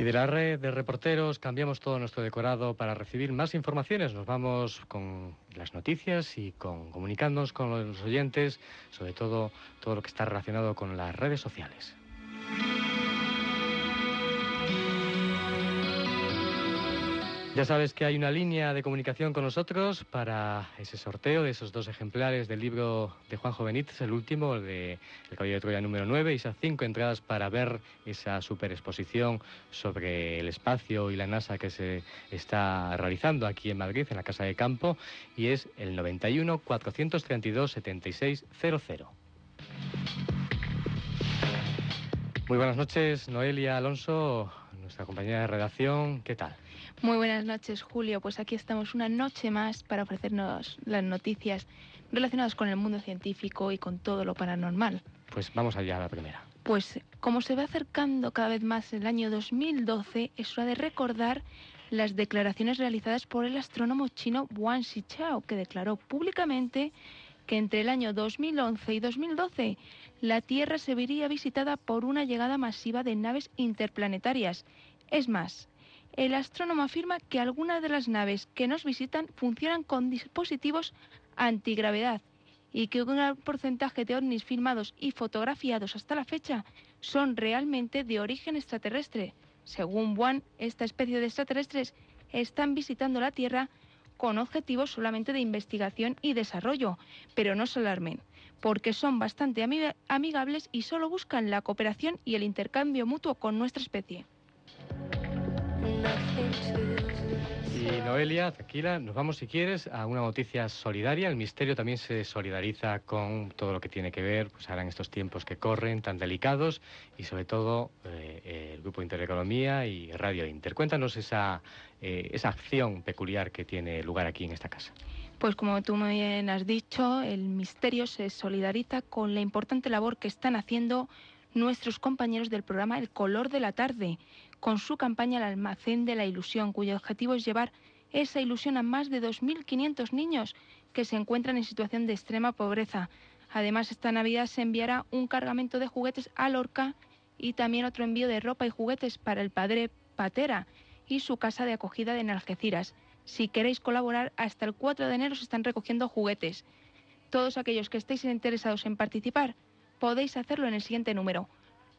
Y 0.00 0.02
de 0.02 0.14
la 0.14 0.26
red 0.26 0.58
de 0.58 0.70
reporteros 0.70 1.38
cambiamos 1.38 1.78
todo 1.78 1.98
nuestro 1.98 2.22
decorado 2.22 2.72
para 2.72 2.94
recibir 2.94 3.34
más 3.34 3.54
informaciones. 3.54 4.14
Nos 4.14 4.24
vamos 4.24 4.80
con 4.88 5.36
las 5.54 5.74
noticias 5.74 6.38
y 6.38 6.52
con 6.52 6.90
comunicándonos 6.90 7.52
con 7.52 7.88
los 7.88 8.00
oyentes, 8.00 8.58
sobre 8.92 9.12
todo 9.12 9.52
todo 9.80 9.96
lo 9.96 10.00
que 10.00 10.08
está 10.08 10.24
relacionado 10.24 10.74
con 10.74 10.96
las 10.96 11.14
redes 11.14 11.42
sociales. 11.42 11.94
Ya 17.56 17.64
sabes 17.64 17.94
que 17.94 18.04
hay 18.04 18.16
una 18.16 18.30
línea 18.30 18.72
de 18.72 18.82
comunicación 18.82 19.32
con 19.32 19.42
nosotros 19.42 20.04
para 20.04 20.70
ese 20.78 20.96
sorteo 20.96 21.42
de 21.42 21.50
esos 21.50 21.72
dos 21.72 21.88
ejemplares 21.88 22.46
del 22.46 22.60
libro 22.60 23.16
de 23.28 23.36
Juanjo 23.36 23.64
Benítez, 23.64 24.00
el 24.00 24.12
último, 24.12 24.54
el 24.54 24.62
de 24.62 24.92
El 25.30 25.36
Caballo 25.36 25.54
de 25.54 25.60
Troya 25.60 25.80
número 25.80 26.06
9, 26.06 26.32
y 26.32 26.36
esas 26.36 26.54
cinco 26.60 26.84
entradas 26.84 27.20
para 27.20 27.48
ver 27.48 27.80
esa 28.06 28.40
super 28.40 28.70
exposición 28.70 29.42
sobre 29.72 30.38
el 30.38 30.46
espacio 30.46 31.10
y 31.10 31.16
la 31.16 31.26
NASA 31.26 31.58
que 31.58 31.70
se 31.70 32.04
está 32.30 32.96
realizando 32.96 33.48
aquí 33.48 33.70
en 33.70 33.78
Madrid, 33.78 34.06
en 34.08 34.16
la 34.16 34.22
Casa 34.22 34.44
de 34.44 34.54
Campo, 34.54 34.96
y 35.36 35.48
es 35.48 35.68
el 35.76 35.96
91 35.96 36.58
432 36.60 37.72
7600. 37.72 39.08
Muy 42.48 42.58
buenas 42.58 42.76
noches, 42.76 43.28
Noelia 43.28 43.76
Alonso, 43.76 44.52
nuestra 44.80 45.04
compañera 45.04 45.40
de 45.40 45.46
redacción, 45.48 46.22
¿qué 46.22 46.36
tal? 46.36 46.56
Muy 47.02 47.16
buenas 47.16 47.46
noches, 47.46 47.80
Julio. 47.80 48.20
Pues 48.20 48.38
aquí 48.40 48.54
estamos 48.54 48.94
una 48.94 49.08
noche 49.08 49.50
más 49.50 49.82
para 49.82 50.02
ofrecernos 50.02 50.76
las 50.84 51.02
noticias 51.02 51.66
relacionadas 52.12 52.54
con 52.54 52.68
el 52.68 52.76
mundo 52.76 53.00
científico 53.00 53.72
y 53.72 53.78
con 53.78 53.98
todo 53.98 54.26
lo 54.26 54.34
paranormal. 54.34 55.00
Pues 55.32 55.50
vamos 55.54 55.76
allá 55.76 55.96
a 55.96 56.00
la 56.00 56.10
primera. 56.10 56.44
Pues 56.62 57.00
como 57.20 57.40
se 57.40 57.54
va 57.54 57.62
acercando 57.62 58.32
cada 58.32 58.48
vez 58.48 58.62
más 58.62 58.92
el 58.92 59.06
año 59.06 59.30
2012, 59.30 60.30
es 60.36 60.58
hora 60.58 60.66
de 60.66 60.74
recordar 60.74 61.42
las 61.88 62.16
declaraciones 62.16 62.76
realizadas 62.76 63.26
por 63.26 63.46
el 63.46 63.56
astrónomo 63.56 64.08
chino 64.08 64.46
Wang 64.54 64.82
Xichao, 64.84 65.40
que 65.40 65.56
declaró 65.56 65.96
públicamente 65.96 66.92
que 67.46 67.56
entre 67.56 67.80
el 67.80 67.88
año 67.88 68.12
2011 68.12 68.92
y 68.92 69.00
2012 69.00 69.78
la 70.20 70.42
Tierra 70.42 70.76
se 70.76 70.94
vería 70.94 71.28
visitada 71.28 71.78
por 71.78 72.04
una 72.04 72.24
llegada 72.24 72.58
masiva 72.58 73.02
de 73.02 73.16
naves 73.16 73.50
interplanetarias. 73.56 74.66
Es 75.10 75.28
más, 75.28 75.69
el 76.14 76.34
astrónomo 76.34 76.82
afirma 76.82 77.18
que 77.20 77.40
algunas 77.40 77.82
de 77.82 77.88
las 77.88 78.08
naves 78.08 78.48
que 78.54 78.68
nos 78.68 78.84
visitan 78.84 79.26
funcionan 79.36 79.82
con 79.82 80.10
dispositivos 80.10 80.92
antigravedad 81.36 82.20
y 82.72 82.88
que 82.88 83.02
un 83.02 83.16
gran 83.16 83.36
porcentaje 83.36 84.04
de 84.04 84.16
ovnis 84.16 84.44
filmados 84.44 84.94
y 84.98 85.12
fotografiados 85.12 85.96
hasta 85.96 86.14
la 86.14 86.24
fecha 86.24 86.64
son 87.00 87.36
realmente 87.36 88.04
de 88.04 88.20
origen 88.20 88.56
extraterrestre. 88.56 89.34
Según 89.64 90.16
Juan, 90.16 90.42
esta 90.58 90.84
especie 90.84 91.20
de 91.20 91.26
extraterrestres 91.26 91.94
están 92.32 92.74
visitando 92.74 93.20
la 93.20 93.32
Tierra 93.32 93.68
con 94.16 94.38
objetivos 94.38 94.90
solamente 94.90 95.32
de 95.32 95.40
investigación 95.40 96.16
y 96.22 96.34
desarrollo, 96.34 96.98
pero 97.34 97.54
no 97.54 97.66
se 97.66 97.80
alarmen, 97.80 98.20
porque 98.60 98.92
son 98.92 99.18
bastante 99.18 99.64
ami- 99.64 99.94
amigables 100.08 100.68
y 100.72 100.82
solo 100.82 101.08
buscan 101.08 101.50
la 101.50 101.62
cooperación 101.62 102.18
y 102.24 102.34
el 102.34 102.42
intercambio 102.42 103.06
mutuo 103.06 103.34
con 103.34 103.58
nuestra 103.58 103.82
especie. 103.82 104.26
Y 107.74 108.00
Noelia, 108.02 108.52
tranquila, 108.52 108.98
nos 108.98 109.14
vamos 109.14 109.38
si 109.38 109.46
quieres 109.46 109.86
a 109.86 110.06
una 110.06 110.20
noticia 110.20 110.68
solidaria. 110.68 111.28
El 111.28 111.36
misterio 111.36 111.74
también 111.74 111.96
se 111.96 112.24
solidariza 112.24 112.98
con 113.00 113.50
todo 113.56 113.72
lo 113.72 113.80
que 113.80 113.88
tiene 113.88 114.12
que 114.12 114.20
ver, 114.20 114.48
pues 114.50 114.68
ahora 114.68 114.82
en 114.82 114.88
estos 114.88 115.10
tiempos 115.10 115.44
que 115.44 115.56
corren 115.56 116.02
tan 116.02 116.18
delicados 116.18 116.82
y 117.16 117.24
sobre 117.24 117.44
todo 117.44 117.90
eh, 118.04 118.74
el 118.74 118.82
Grupo 118.82 119.00
Intereconomía 119.00 119.86
y 119.86 120.12
Radio 120.12 120.46
Inter. 120.46 120.74
Cuéntanos 120.74 121.16
esa, 121.16 121.62
eh, 122.02 122.28
esa 122.32 122.50
acción 122.50 123.02
peculiar 123.02 123.50
que 123.50 123.64
tiene 123.64 124.02
lugar 124.02 124.26
aquí 124.26 124.44
en 124.44 124.52
esta 124.52 124.68
casa. 124.68 124.92
Pues 125.38 125.56
como 125.56 125.80
tú 125.80 125.96
muy 125.96 126.16
bien 126.16 126.50
has 126.50 126.66
dicho, 126.66 127.22
el 127.22 127.40
misterio 127.40 128.06
se 128.06 128.28
solidariza 128.28 129.00
con 129.00 129.34
la 129.34 129.40
importante 129.40 129.88
labor 129.88 130.18
que 130.18 130.28
están 130.28 130.54
haciendo 130.54 131.08
nuestros 131.54 131.98
compañeros 131.98 132.50
del 132.50 132.62
programa 132.62 132.98
El 132.98 133.08
color 133.10 133.48
de 133.48 133.60
la 133.60 133.72
tarde, 133.72 134.18
con 134.60 134.78
su 134.78 134.96
campaña 134.96 135.38
El 135.38 135.44
almacén 135.44 136.04
de 136.04 136.14
la 136.14 136.26
ilusión, 136.26 136.72
cuyo 136.72 136.94
objetivo 136.94 137.34
es 137.34 137.44
llevar 137.44 137.72
esa 138.12 138.40
ilusión 138.40 138.76
a 138.76 138.82
más 138.82 139.10
de 139.10 139.22
2.500 139.22 140.12
niños 140.12 140.54
que 140.92 141.04
se 141.04 141.16
encuentran 141.16 141.56
en 141.56 141.64
situación 141.64 142.06
de 142.06 142.12
extrema 142.12 142.52
pobreza. 142.52 143.08
Además, 143.52 143.90
esta 143.90 144.12
Navidad 144.12 144.46
se 144.46 144.62
enviará 144.62 145.06
un 145.10 145.26
cargamento 145.26 145.78
de 145.78 145.86
juguetes 145.86 146.30
a 146.34 146.48
Lorca 146.48 146.94
y 147.38 147.54
también 147.54 147.84
otro 147.84 148.04
envío 148.04 148.28
de 148.28 148.40
ropa 148.40 148.66
y 148.66 148.70
juguetes 148.70 149.18
para 149.18 149.40
el 149.40 149.50
padre 149.50 149.90
Patera 150.16 150.66
y 151.06 151.20
su 151.20 151.36
casa 151.36 151.64
de 151.64 151.72
acogida 151.72 152.14
de 152.14 152.30
Algeciras. 152.30 152.94
Si 153.24 153.48
queréis 153.48 153.80
colaborar, 153.80 154.32
hasta 154.36 154.66
el 154.66 154.74
4 154.74 155.06
de 155.06 155.14
enero 155.14 155.34
se 155.34 155.44
están 155.44 155.64
recogiendo 155.64 156.08
juguetes. 156.08 156.64
Todos 157.30 157.58
aquellos 157.58 157.88
que 157.88 157.98
estéis 157.98 158.24
interesados 158.24 158.86
en 158.86 158.96
participar, 158.96 159.54
podéis 159.98 160.36
hacerlo 160.36 160.66
en 160.66 160.74
el 160.74 160.82
siguiente 160.82 161.14
número 161.14 161.48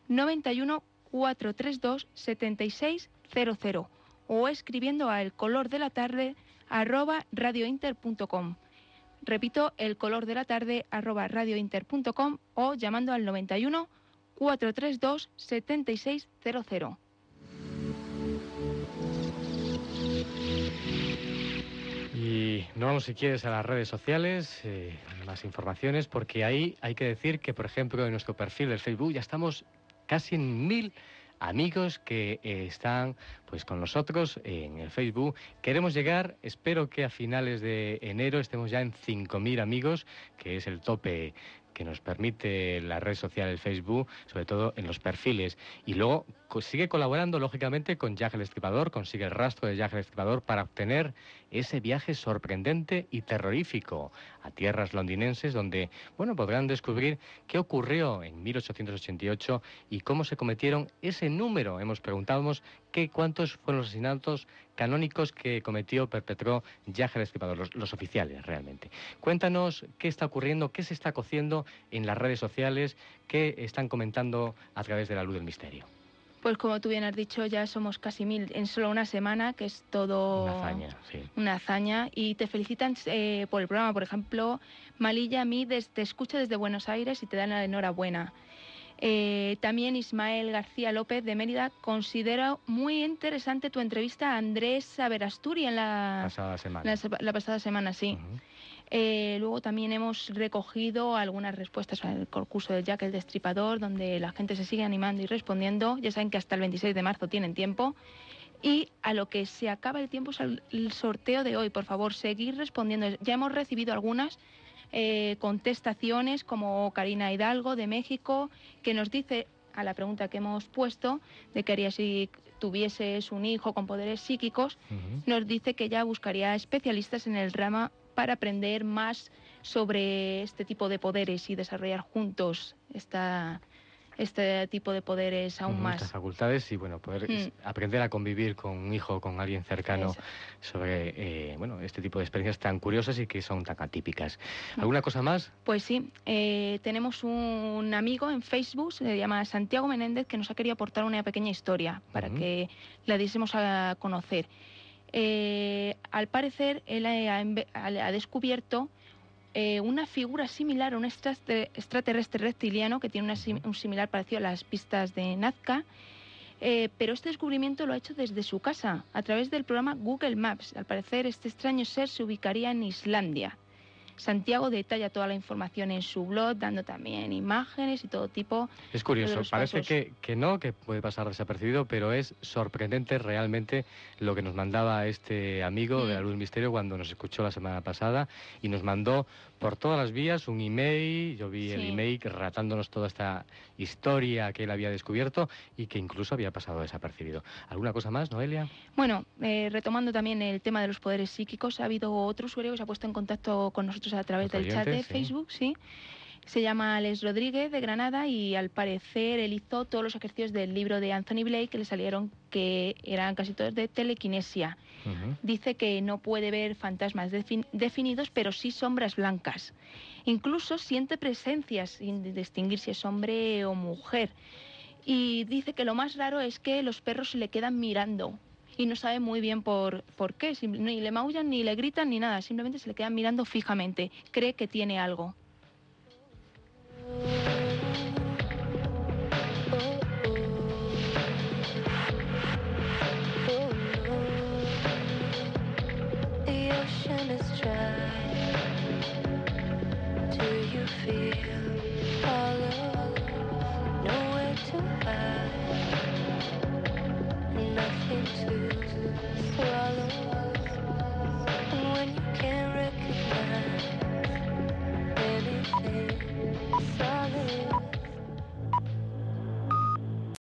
91 0.07 0.84
432 1.12 2.07
7600 2.14 3.88
o 4.28 4.47
escribiendo 4.47 5.09
a 5.09 5.22
el 5.22 5.34
color 5.34 5.70
de 5.70 5.80
la 5.80 5.89
tarde 5.89 6.36
arroba 6.70 7.26
radiointer.com. 7.32 8.55
Repito, 9.24 9.74
el 9.78 9.97
color 9.97 10.26
de 10.26 10.36
la 10.36 10.45
tarde 10.45 10.86
arroba 10.89 11.28
radiointer.com 11.28 12.38
o 12.55 12.74
llamando 12.74 13.14
al 13.14 13.26
91 13.26 13.88
432 14.36 15.30
7600. 15.36 16.97
Y 22.14 22.66
no 22.76 22.88
vamos, 22.88 23.05
si 23.05 23.14
quieres, 23.14 23.45
a 23.45 23.49
las 23.49 23.66
redes 23.66 23.88
sociales, 23.88 24.62
eh, 24.64 24.95
más 25.26 25.43
informaciones, 25.43 26.07
porque 26.07 26.45
ahí 26.45 26.78
hay 26.82 26.95
que 26.95 27.05
decir 27.05 27.39
que, 27.39 27.53
por 27.53 27.66
ejemplo, 27.66 28.05
en 28.05 28.12
nuestro 28.12 28.36
perfil 28.36 28.70
del 28.70 28.80
Facebook 28.80 29.14
ya 29.14 29.20
estamos 29.20 29.66
casi 30.12 30.38
mil 30.38 30.91
amigos 31.39 31.97
que 31.99 32.41
eh, 32.43 32.66
están 32.68 33.16
pues 33.45 33.64
con 33.64 33.80
nosotros 33.80 34.41
en 34.43 34.78
el 34.80 34.91
Facebook. 34.91 35.36
Queremos 35.62 35.93
llegar, 35.93 36.36
espero 36.43 36.89
que 36.89 37.05
a 37.05 37.09
finales 37.09 37.62
de 37.62 37.97
enero 38.01 38.39
estemos 38.39 38.70
ya 38.70 38.82
en 38.82 38.91
5.000 38.91 39.62
amigos, 39.62 40.05
que 40.38 40.57
es 40.57 40.68
el 40.68 40.82
tope 40.82 41.34
que 41.74 41.86
nos 41.86 42.01
permite 42.01 42.82
la 42.82 42.99
red 42.99 43.16
social 43.16 43.47
el 43.47 43.57
Facebook, 43.57 44.09
sobre 44.26 44.43
todo 44.43 44.74
en 44.76 44.86
los 44.86 44.99
perfiles. 44.99 45.57
Y 45.86 45.93
luego 45.93 46.26
sigue 46.59 46.89
colaborando, 46.89 47.39
lógicamente, 47.39 47.97
con 47.97 48.18
Jack 48.18 48.34
el 48.34 48.41
Estripador, 48.41 48.91
consigue 48.91 49.24
el 49.24 49.32
rastro 49.32 49.70
de 49.70 49.78
Jack 49.78 49.93
el 49.93 49.99
Estripador 49.99 50.41
para 50.41 50.64
obtener 50.64 51.14
ese 51.52 51.80
viaje 51.80 52.16
sorprendente 52.16 53.08
y 53.12 53.22
terrorífico 53.22 54.12
a 54.41 54.52
tierras 54.52 54.93
londinenses, 54.93 55.54
donde, 55.54 55.89
bueno, 56.18 56.36
podrán 56.36 56.68
descubrir 56.68 57.20
qué 57.47 57.60
ocurrió 57.60 58.24
en 58.24 58.41
1888 58.41 59.62
y 59.89 59.99
cómo 59.99 60.24
se 60.24 60.38
cometieron 60.38 60.89
ese 61.02 61.30
número. 61.30 61.80
Hemos 61.80 62.02
preguntado 62.02 62.52
qué, 62.91 63.10
cuántos 63.10 63.58
fueron 63.58 63.80
los 63.80 63.88
asesinatos 63.88 64.47
canónicos 64.76 65.32
que 65.32 65.62
cometió, 65.62 66.08
perpetró 66.08 66.64
Jack 66.88 67.16
el 67.18 67.24
Estripador, 67.24 67.58
los, 67.58 67.76
los 67.76 67.93
oficiales 67.93 68.45
realmente. 68.45 68.89
Cuéntanos 69.20 69.86
qué 69.97 70.08
está 70.08 70.26
ocurriendo, 70.26 70.72
qué 70.72 70.84
se 70.84 70.93
está 70.93 71.12
cociendo 71.12 71.66
en 71.91 72.06
las 72.06 72.18
redes 72.18 72.39
sociales, 72.39 72.97
qué 73.28 73.56
están 73.60 73.89
comentando 73.89 74.56
a 74.74 74.84
través 74.84 75.10
de 75.10 75.16
la 75.16 75.24
luz 75.24 75.36
del 75.36 75.43
misterio. 75.43 75.86
Pues 76.42 76.58
como 76.58 76.82
tú 76.82 76.89
bien 76.89 77.04
has 77.04 77.16
dicho, 77.16 77.46
ya 77.46 77.68
somos 77.68 78.00
casi 78.00 78.26
mil 78.26 78.52
en 78.56 78.66
solo 78.66 78.89
una 78.89 79.06
semana, 79.06 79.54
que 79.54 79.66
es 79.66 79.84
todo 79.89 80.46
una 80.46 80.60
hazaña. 80.60 80.98
Sí. 81.12 81.20
Una 81.36 81.54
hazaña. 81.54 82.10
Y 82.16 82.36
te 82.36 82.48
felicitan 82.48 82.96
eh, 83.06 83.46
por 83.50 83.62
el 83.62 83.68
programa. 83.68 83.94
Por 83.94 84.04
ejemplo, 84.04 84.60
Malilla 84.98 85.42
a 85.42 85.46
mí 85.46 85.68
te 85.68 86.02
escucha 86.02 86.39
desde 86.39 86.56
Buenos 86.56 86.89
Aires 86.89 87.22
y 87.22 87.28
te 87.28 87.38
dan 87.38 87.52
la 87.52 87.64
enhorabuena. 87.64 88.34
Eh, 89.04 89.58
también 89.62 89.96
Ismael 89.96 90.52
García 90.52 90.92
López 90.92 91.24
de 91.24 91.34
Mérida 91.36 91.72
considera 91.82 92.58
muy 92.68 93.04
interesante 93.04 93.72
tu 93.72 93.80
entrevista 93.80 94.34
a 94.34 94.38
Andrés 94.38 95.00
Averasturi 95.00 95.66
en 95.66 95.76
la 95.76 96.22
pasada 96.24 96.58
semana. 96.60 96.96
La, 96.96 97.18
la 97.20 97.34
pasada 97.34 97.58
semana, 97.58 97.94
sí. 97.94 98.20
Uh 98.20 98.36
-huh. 98.36 98.42
Eh, 98.94 99.38
luego 99.39 99.62
también 99.62 99.94
hemos 99.94 100.28
recogido 100.30 101.16
algunas 101.16 101.56
respuestas 101.56 102.04
al 102.04 102.28
concurso 102.28 102.74
de 102.74 102.84
Jack 102.84 103.04
el 103.04 103.14
Destripador, 103.14 103.80
donde 103.80 104.20
la 104.20 104.34
gente 104.34 104.58
se 104.58 104.66
sigue 104.66 104.84
animando 104.84 105.24
y 105.24 105.28
respondiendo. 105.28 105.98
Ya 105.98 106.12
saben 106.12 106.30
que 106.30 106.38
hasta 106.38 106.56
el 106.56 106.62
26 106.62 106.94
de 106.94 107.02
marzo 107.02 107.30
tienen 107.30 107.54
tiempo. 107.54 107.96
Y 108.62 108.89
a 109.02 109.14
lo 109.14 109.28
que 109.30 109.46
se 109.46 109.70
acaba 109.70 110.02
el 110.02 110.10
tiempo 110.10 110.32
es 110.32 110.39
el 110.42 110.92
sorteo 110.92 111.44
de 111.44 111.56
hoy. 111.56 111.70
Por 111.70 111.86
favor, 111.86 112.14
seguir 112.14 112.58
respondiendo. 112.58 113.08
Ya 113.22 113.34
hemos 113.36 113.54
recibido 113.54 113.94
algunas 113.94 114.38
eh, 114.92 115.38
contestaciones, 115.39 116.44
como 116.44 116.92
Karina 116.92 117.32
Hidalgo 117.32 117.78
de 117.78 117.88
México, 117.88 118.52
que 118.84 118.94
nos 118.94 119.10
dice 119.10 119.48
a 119.74 119.86
la 119.86 119.94
pregunta 119.94 120.28
que 120.28 120.38
hemos 120.38 120.66
puesto 120.66 121.22
de 121.54 121.64
que 121.64 121.72
haría 121.72 121.92
si 121.92 122.30
tuvieses 122.60 123.32
un 123.32 123.46
hijo 123.46 123.74
con 123.74 123.88
poderes 123.88 124.20
psíquicos, 124.20 124.78
uh 124.89 124.94
-huh. 124.94 125.24
nos 125.26 125.48
dice 125.48 125.76
que 125.76 125.88
ya 125.88 126.04
buscaría 126.04 126.54
especialistas 126.56 127.26
en 127.26 127.38
el 127.38 127.54
rama 127.54 127.89
para 128.12 128.34
aprender 128.34 128.84
más 128.84 129.32
sobre 129.62 130.41
este 130.43 130.66
tipo 130.66 130.89
de 130.89 130.99
poderes 130.99 131.49
y 131.49 131.55
desarrollar 131.55 132.01
juntos 132.01 132.76
esta, 132.93 133.62
este 134.18 134.68
tipo 134.68 134.91
de 134.91 135.01
poderes 135.01 135.62
aún 135.62 135.82
más. 135.82 135.95
Estas 135.95 136.12
facultades 136.12 136.72
y 136.72 136.76
bueno, 136.76 136.99
poder 136.99 137.30
mm. 137.30 137.51
aprender 137.64 138.01
a 138.01 138.09
convivir 138.09 138.55
con 138.55 138.78
un 138.78 138.93
hijo, 138.93 139.20
con 139.22 139.39
alguien 139.39 139.64
cercano 139.64 140.16
sobre 140.59 141.51
eh, 141.51 141.55
bueno, 141.57 141.80
este 141.82 142.01
tipo 142.01 142.20
de 142.20 142.26
experiencias 142.26 142.59
tan 142.59 142.80
curiosas 142.80 143.18
y 143.20 143.28
que 143.28 143.41
son 143.41 143.64
tan 143.64 143.78
atípicas. 143.80 144.39
¿Alguna 144.78 145.01
cosa 145.01 145.22
más? 145.22 145.51
Pues 145.64 145.84
sí, 145.84 146.12
eh, 146.26 146.80
tenemos 146.84 147.24
un 147.24 147.93
amigo 147.93 148.30
en 148.30 148.41
Facebook, 148.41 148.93
se 148.93 149.18
llama 149.18 149.43
Santiago 149.45 149.88
Menéndez, 149.88 150.28
que 150.28 150.38
nos 150.38 150.51
ha 150.51 150.55
querido 150.55 150.74
aportar 150.74 151.03
una 151.03 151.24
pequeña 151.24 151.49
historia 151.49 152.01
para 152.12 152.30
-huh. 152.30 152.38
que 152.38 152.70
la 153.05 153.18
diésemos 153.18 153.55
a 153.55 153.95
conocer. 153.99 154.47
Eh, 155.14 155.95
al 156.12 156.28
parecer, 156.28 156.82
él 156.86 157.05
ha, 157.05 158.12
descubierto 158.12 158.89
eh, 159.53 159.82
una 159.82 160.05
figura 160.05 160.47
similar 160.47 160.93
a 160.93 160.97
un 160.97 161.05
extraterrestre 161.05 162.45
reptiliano 162.45 162.99
que 162.99 163.09
tiene 163.09 163.34
un 163.64 163.76
similar 163.76 164.07
parecido 164.09 164.39
a 164.39 164.41
las 164.41 164.64
pistas 164.64 165.14
de 165.14 165.36
Nazca, 165.36 165.84
eh, 166.62 166.89
pero 166.97 167.14
este 167.14 167.30
descubrimiento 167.30 167.86
lo 167.86 167.93
ha 167.93 167.97
hecho 167.97 168.14
desde 168.14 168.43
su 168.43 168.59
casa, 168.59 169.03
a 169.14 169.22
través 169.24 169.49
del 169.49 169.64
programa 169.64 169.95
Google 169.95 170.36
Maps. 170.36 170.76
Al 170.78 170.86
parecer, 170.86 171.26
este 171.26 171.49
extraño 171.49 171.84
ser 171.86 172.07
se 172.07 172.24
ubicaría 172.24 172.72
en 172.72 172.84
Islandia. 172.84 173.57
Santiago 174.22 174.70
detalla 174.70 175.10
toda 175.10 175.26
la 175.26 175.34
información 175.34 175.90
en 175.90 176.04
su 176.04 176.28
blog, 176.28 176.56
dando 176.58 176.84
también 176.84 177.34
imágenes 177.34 178.04
y 178.04 178.08
todo 178.08 178.28
tipo. 178.28 178.70
Es 178.94 179.04
curioso, 179.04 179.42
parece 179.50 179.82
que, 179.82 180.14
que, 180.22 180.36
no, 180.36 180.60
que 180.60 180.74
puede 180.74 181.02
pasar 181.02 181.28
desapercibido, 181.28 181.86
pero 181.86 182.14
es 182.14 182.36
sorprendente 182.42 183.18
realmente 183.18 183.84
lo 184.20 184.36
que 184.36 184.44
nos 184.44 184.54
mandaba 184.54 185.08
este 185.08 185.64
amigo 185.64 186.04
mm. 186.04 186.08
de 186.08 186.14
la 186.14 186.22
Luz 186.22 186.36
Misterio 186.36 186.70
cuando 186.70 187.00
nos 187.00 187.10
escuchó 187.10 187.42
la 187.42 187.52
semana 187.52 187.82
pasada 187.82 188.30
y 188.62 188.70
nos 188.70 188.84
mandó 188.84 189.26
por 189.58 189.76
todas 189.76 189.98
las 189.98 190.12
vías 190.12 190.48
un 190.48 190.62
email, 190.62 191.38
yo 191.38 191.50
vi 191.50 191.70
sí. 191.70 191.74
el 191.74 191.90
email 191.90 192.20
relatándonos 192.20 192.90
toda 192.90 193.08
esta 193.08 193.46
historia 193.78 194.54
que 194.54 194.64
él 194.64 194.72
había 194.72 194.90
descubierto 194.90 195.50
y 195.78 195.88
que 195.88 196.00
incluso 196.00 196.34
había 196.36 196.52
pasado 196.52 196.82
desapercibido. 196.82 197.44
¿Alguna 197.70 197.94
cosa 197.94 198.12
más, 198.12 198.32
Noelia? 198.32 198.68
Bueno, 198.96 199.26
eh, 199.40 199.70
retomando 199.72 200.12
también 200.12 200.42
el 200.42 200.62
tema 200.62 200.82
de 200.82 200.88
los 200.88 201.00
poderes 201.00 201.30
psíquicos, 201.30 201.80
ha 201.80 201.86
habido 201.86 202.14
otro 202.14 202.48
usuario 202.48 202.72
que 202.72 202.78
se 202.78 202.84
ha 202.84 202.88
puesto 202.88 203.06
en 203.06 203.14
contacto 203.14 203.72
con 203.72 203.86
nosotros 203.86 204.11
a 204.14 204.24
través 204.24 204.51
del 204.51 204.70
chat 204.70 204.86
de 204.86 205.03
sí. 205.03 205.14
Facebook, 205.14 205.51
sí. 205.51 205.74
Se 206.45 206.62
llama 206.62 206.97
Alex 206.97 207.22
Rodríguez 207.22 207.72
de 207.72 207.80
Granada 207.80 208.28
y 208.28 208.55
al 208.55 208.70
parecer 208.70 209.39
él 209.39 209.53
hizo 209.53 209.86
todos 209.86 210.03
los 210.03 210.16
ejercicios 210.16 210.51
del 210.51 210.74
libro 210.74 210.99
de 210.99 211.14
Anthony 211.14 211.43
Blake 211.43 211.68
que 211.68 211.78
le 211.78 211.86
salieron 211.86 212.32
que 212.49 212.95
eran 213.03 213.36
casi 213.36 213.53
todos 213.53 213.76
de 213.76 213.88
telequinesia. 213.88 214.78
Uh 215.05 215.09
-huh. 215.09 215.38
Dice 215.43 215.76
que 215.76 216.01
no 216.01 216.18
puede 216.18 216.51
ver 216.51 216.76
fantasmas 216.76 217.32
definidos, 217.72 218.30
pero 218.32 218.51
sí 218.51 218.72
sombras 218.72 219.16
blancas. 219.16 219.74
Incluso 220.26 220.78
siente 220.78 221.18
presencias 221.18 221.91
sin 221.91 222.34
distinguir 222.34 222.80
si 222.80 222.91
es 222.91 223.05
hombre 223.05 223.66
o 223.66 223.76
mujer. 223.76 224.32
Y 225.05 225.45
dice 225.45 225.74
que 225.74 225.86
lo 225.86 225.95
más 225.95 226.16
raro 226.16 226.39
es 226.39 226.59
que 226.59 226.84
los 226.84 227.01
perros 227.01 227.32
se 227.32 227.38
le 227.38 227.49
quedan 227.49 227.80
mirando 227.80 228.38
y 228.78 228.86
no 228.86 228.96
sabe 228.96 229.20
muy 229.20 229.42
bien 229.42 229.64
por, 229.64 230.04
por 230.16 230.34
qué. 230.34 230.58
Ni 230.62 231.02
le 231.02 231.12
maullan, 231.12 231.50
ni 231.50 231.64
le 231.64 231.76
gritan, 231.76 232.10
ni 232.10 232.20
nada. 232.20 232.42
Simplemente 232.42 232.80
se 232.80 232.90
le 232.90 232.96
quedan 232.96 233.16
mirando 233.16 233.46
fijamente. 233.46 234.12
Cree 234.32 234.54
que 234.54 234.68
tiene 234.68 235.00
algo. 235.00 235.36
solid 266.98 268.01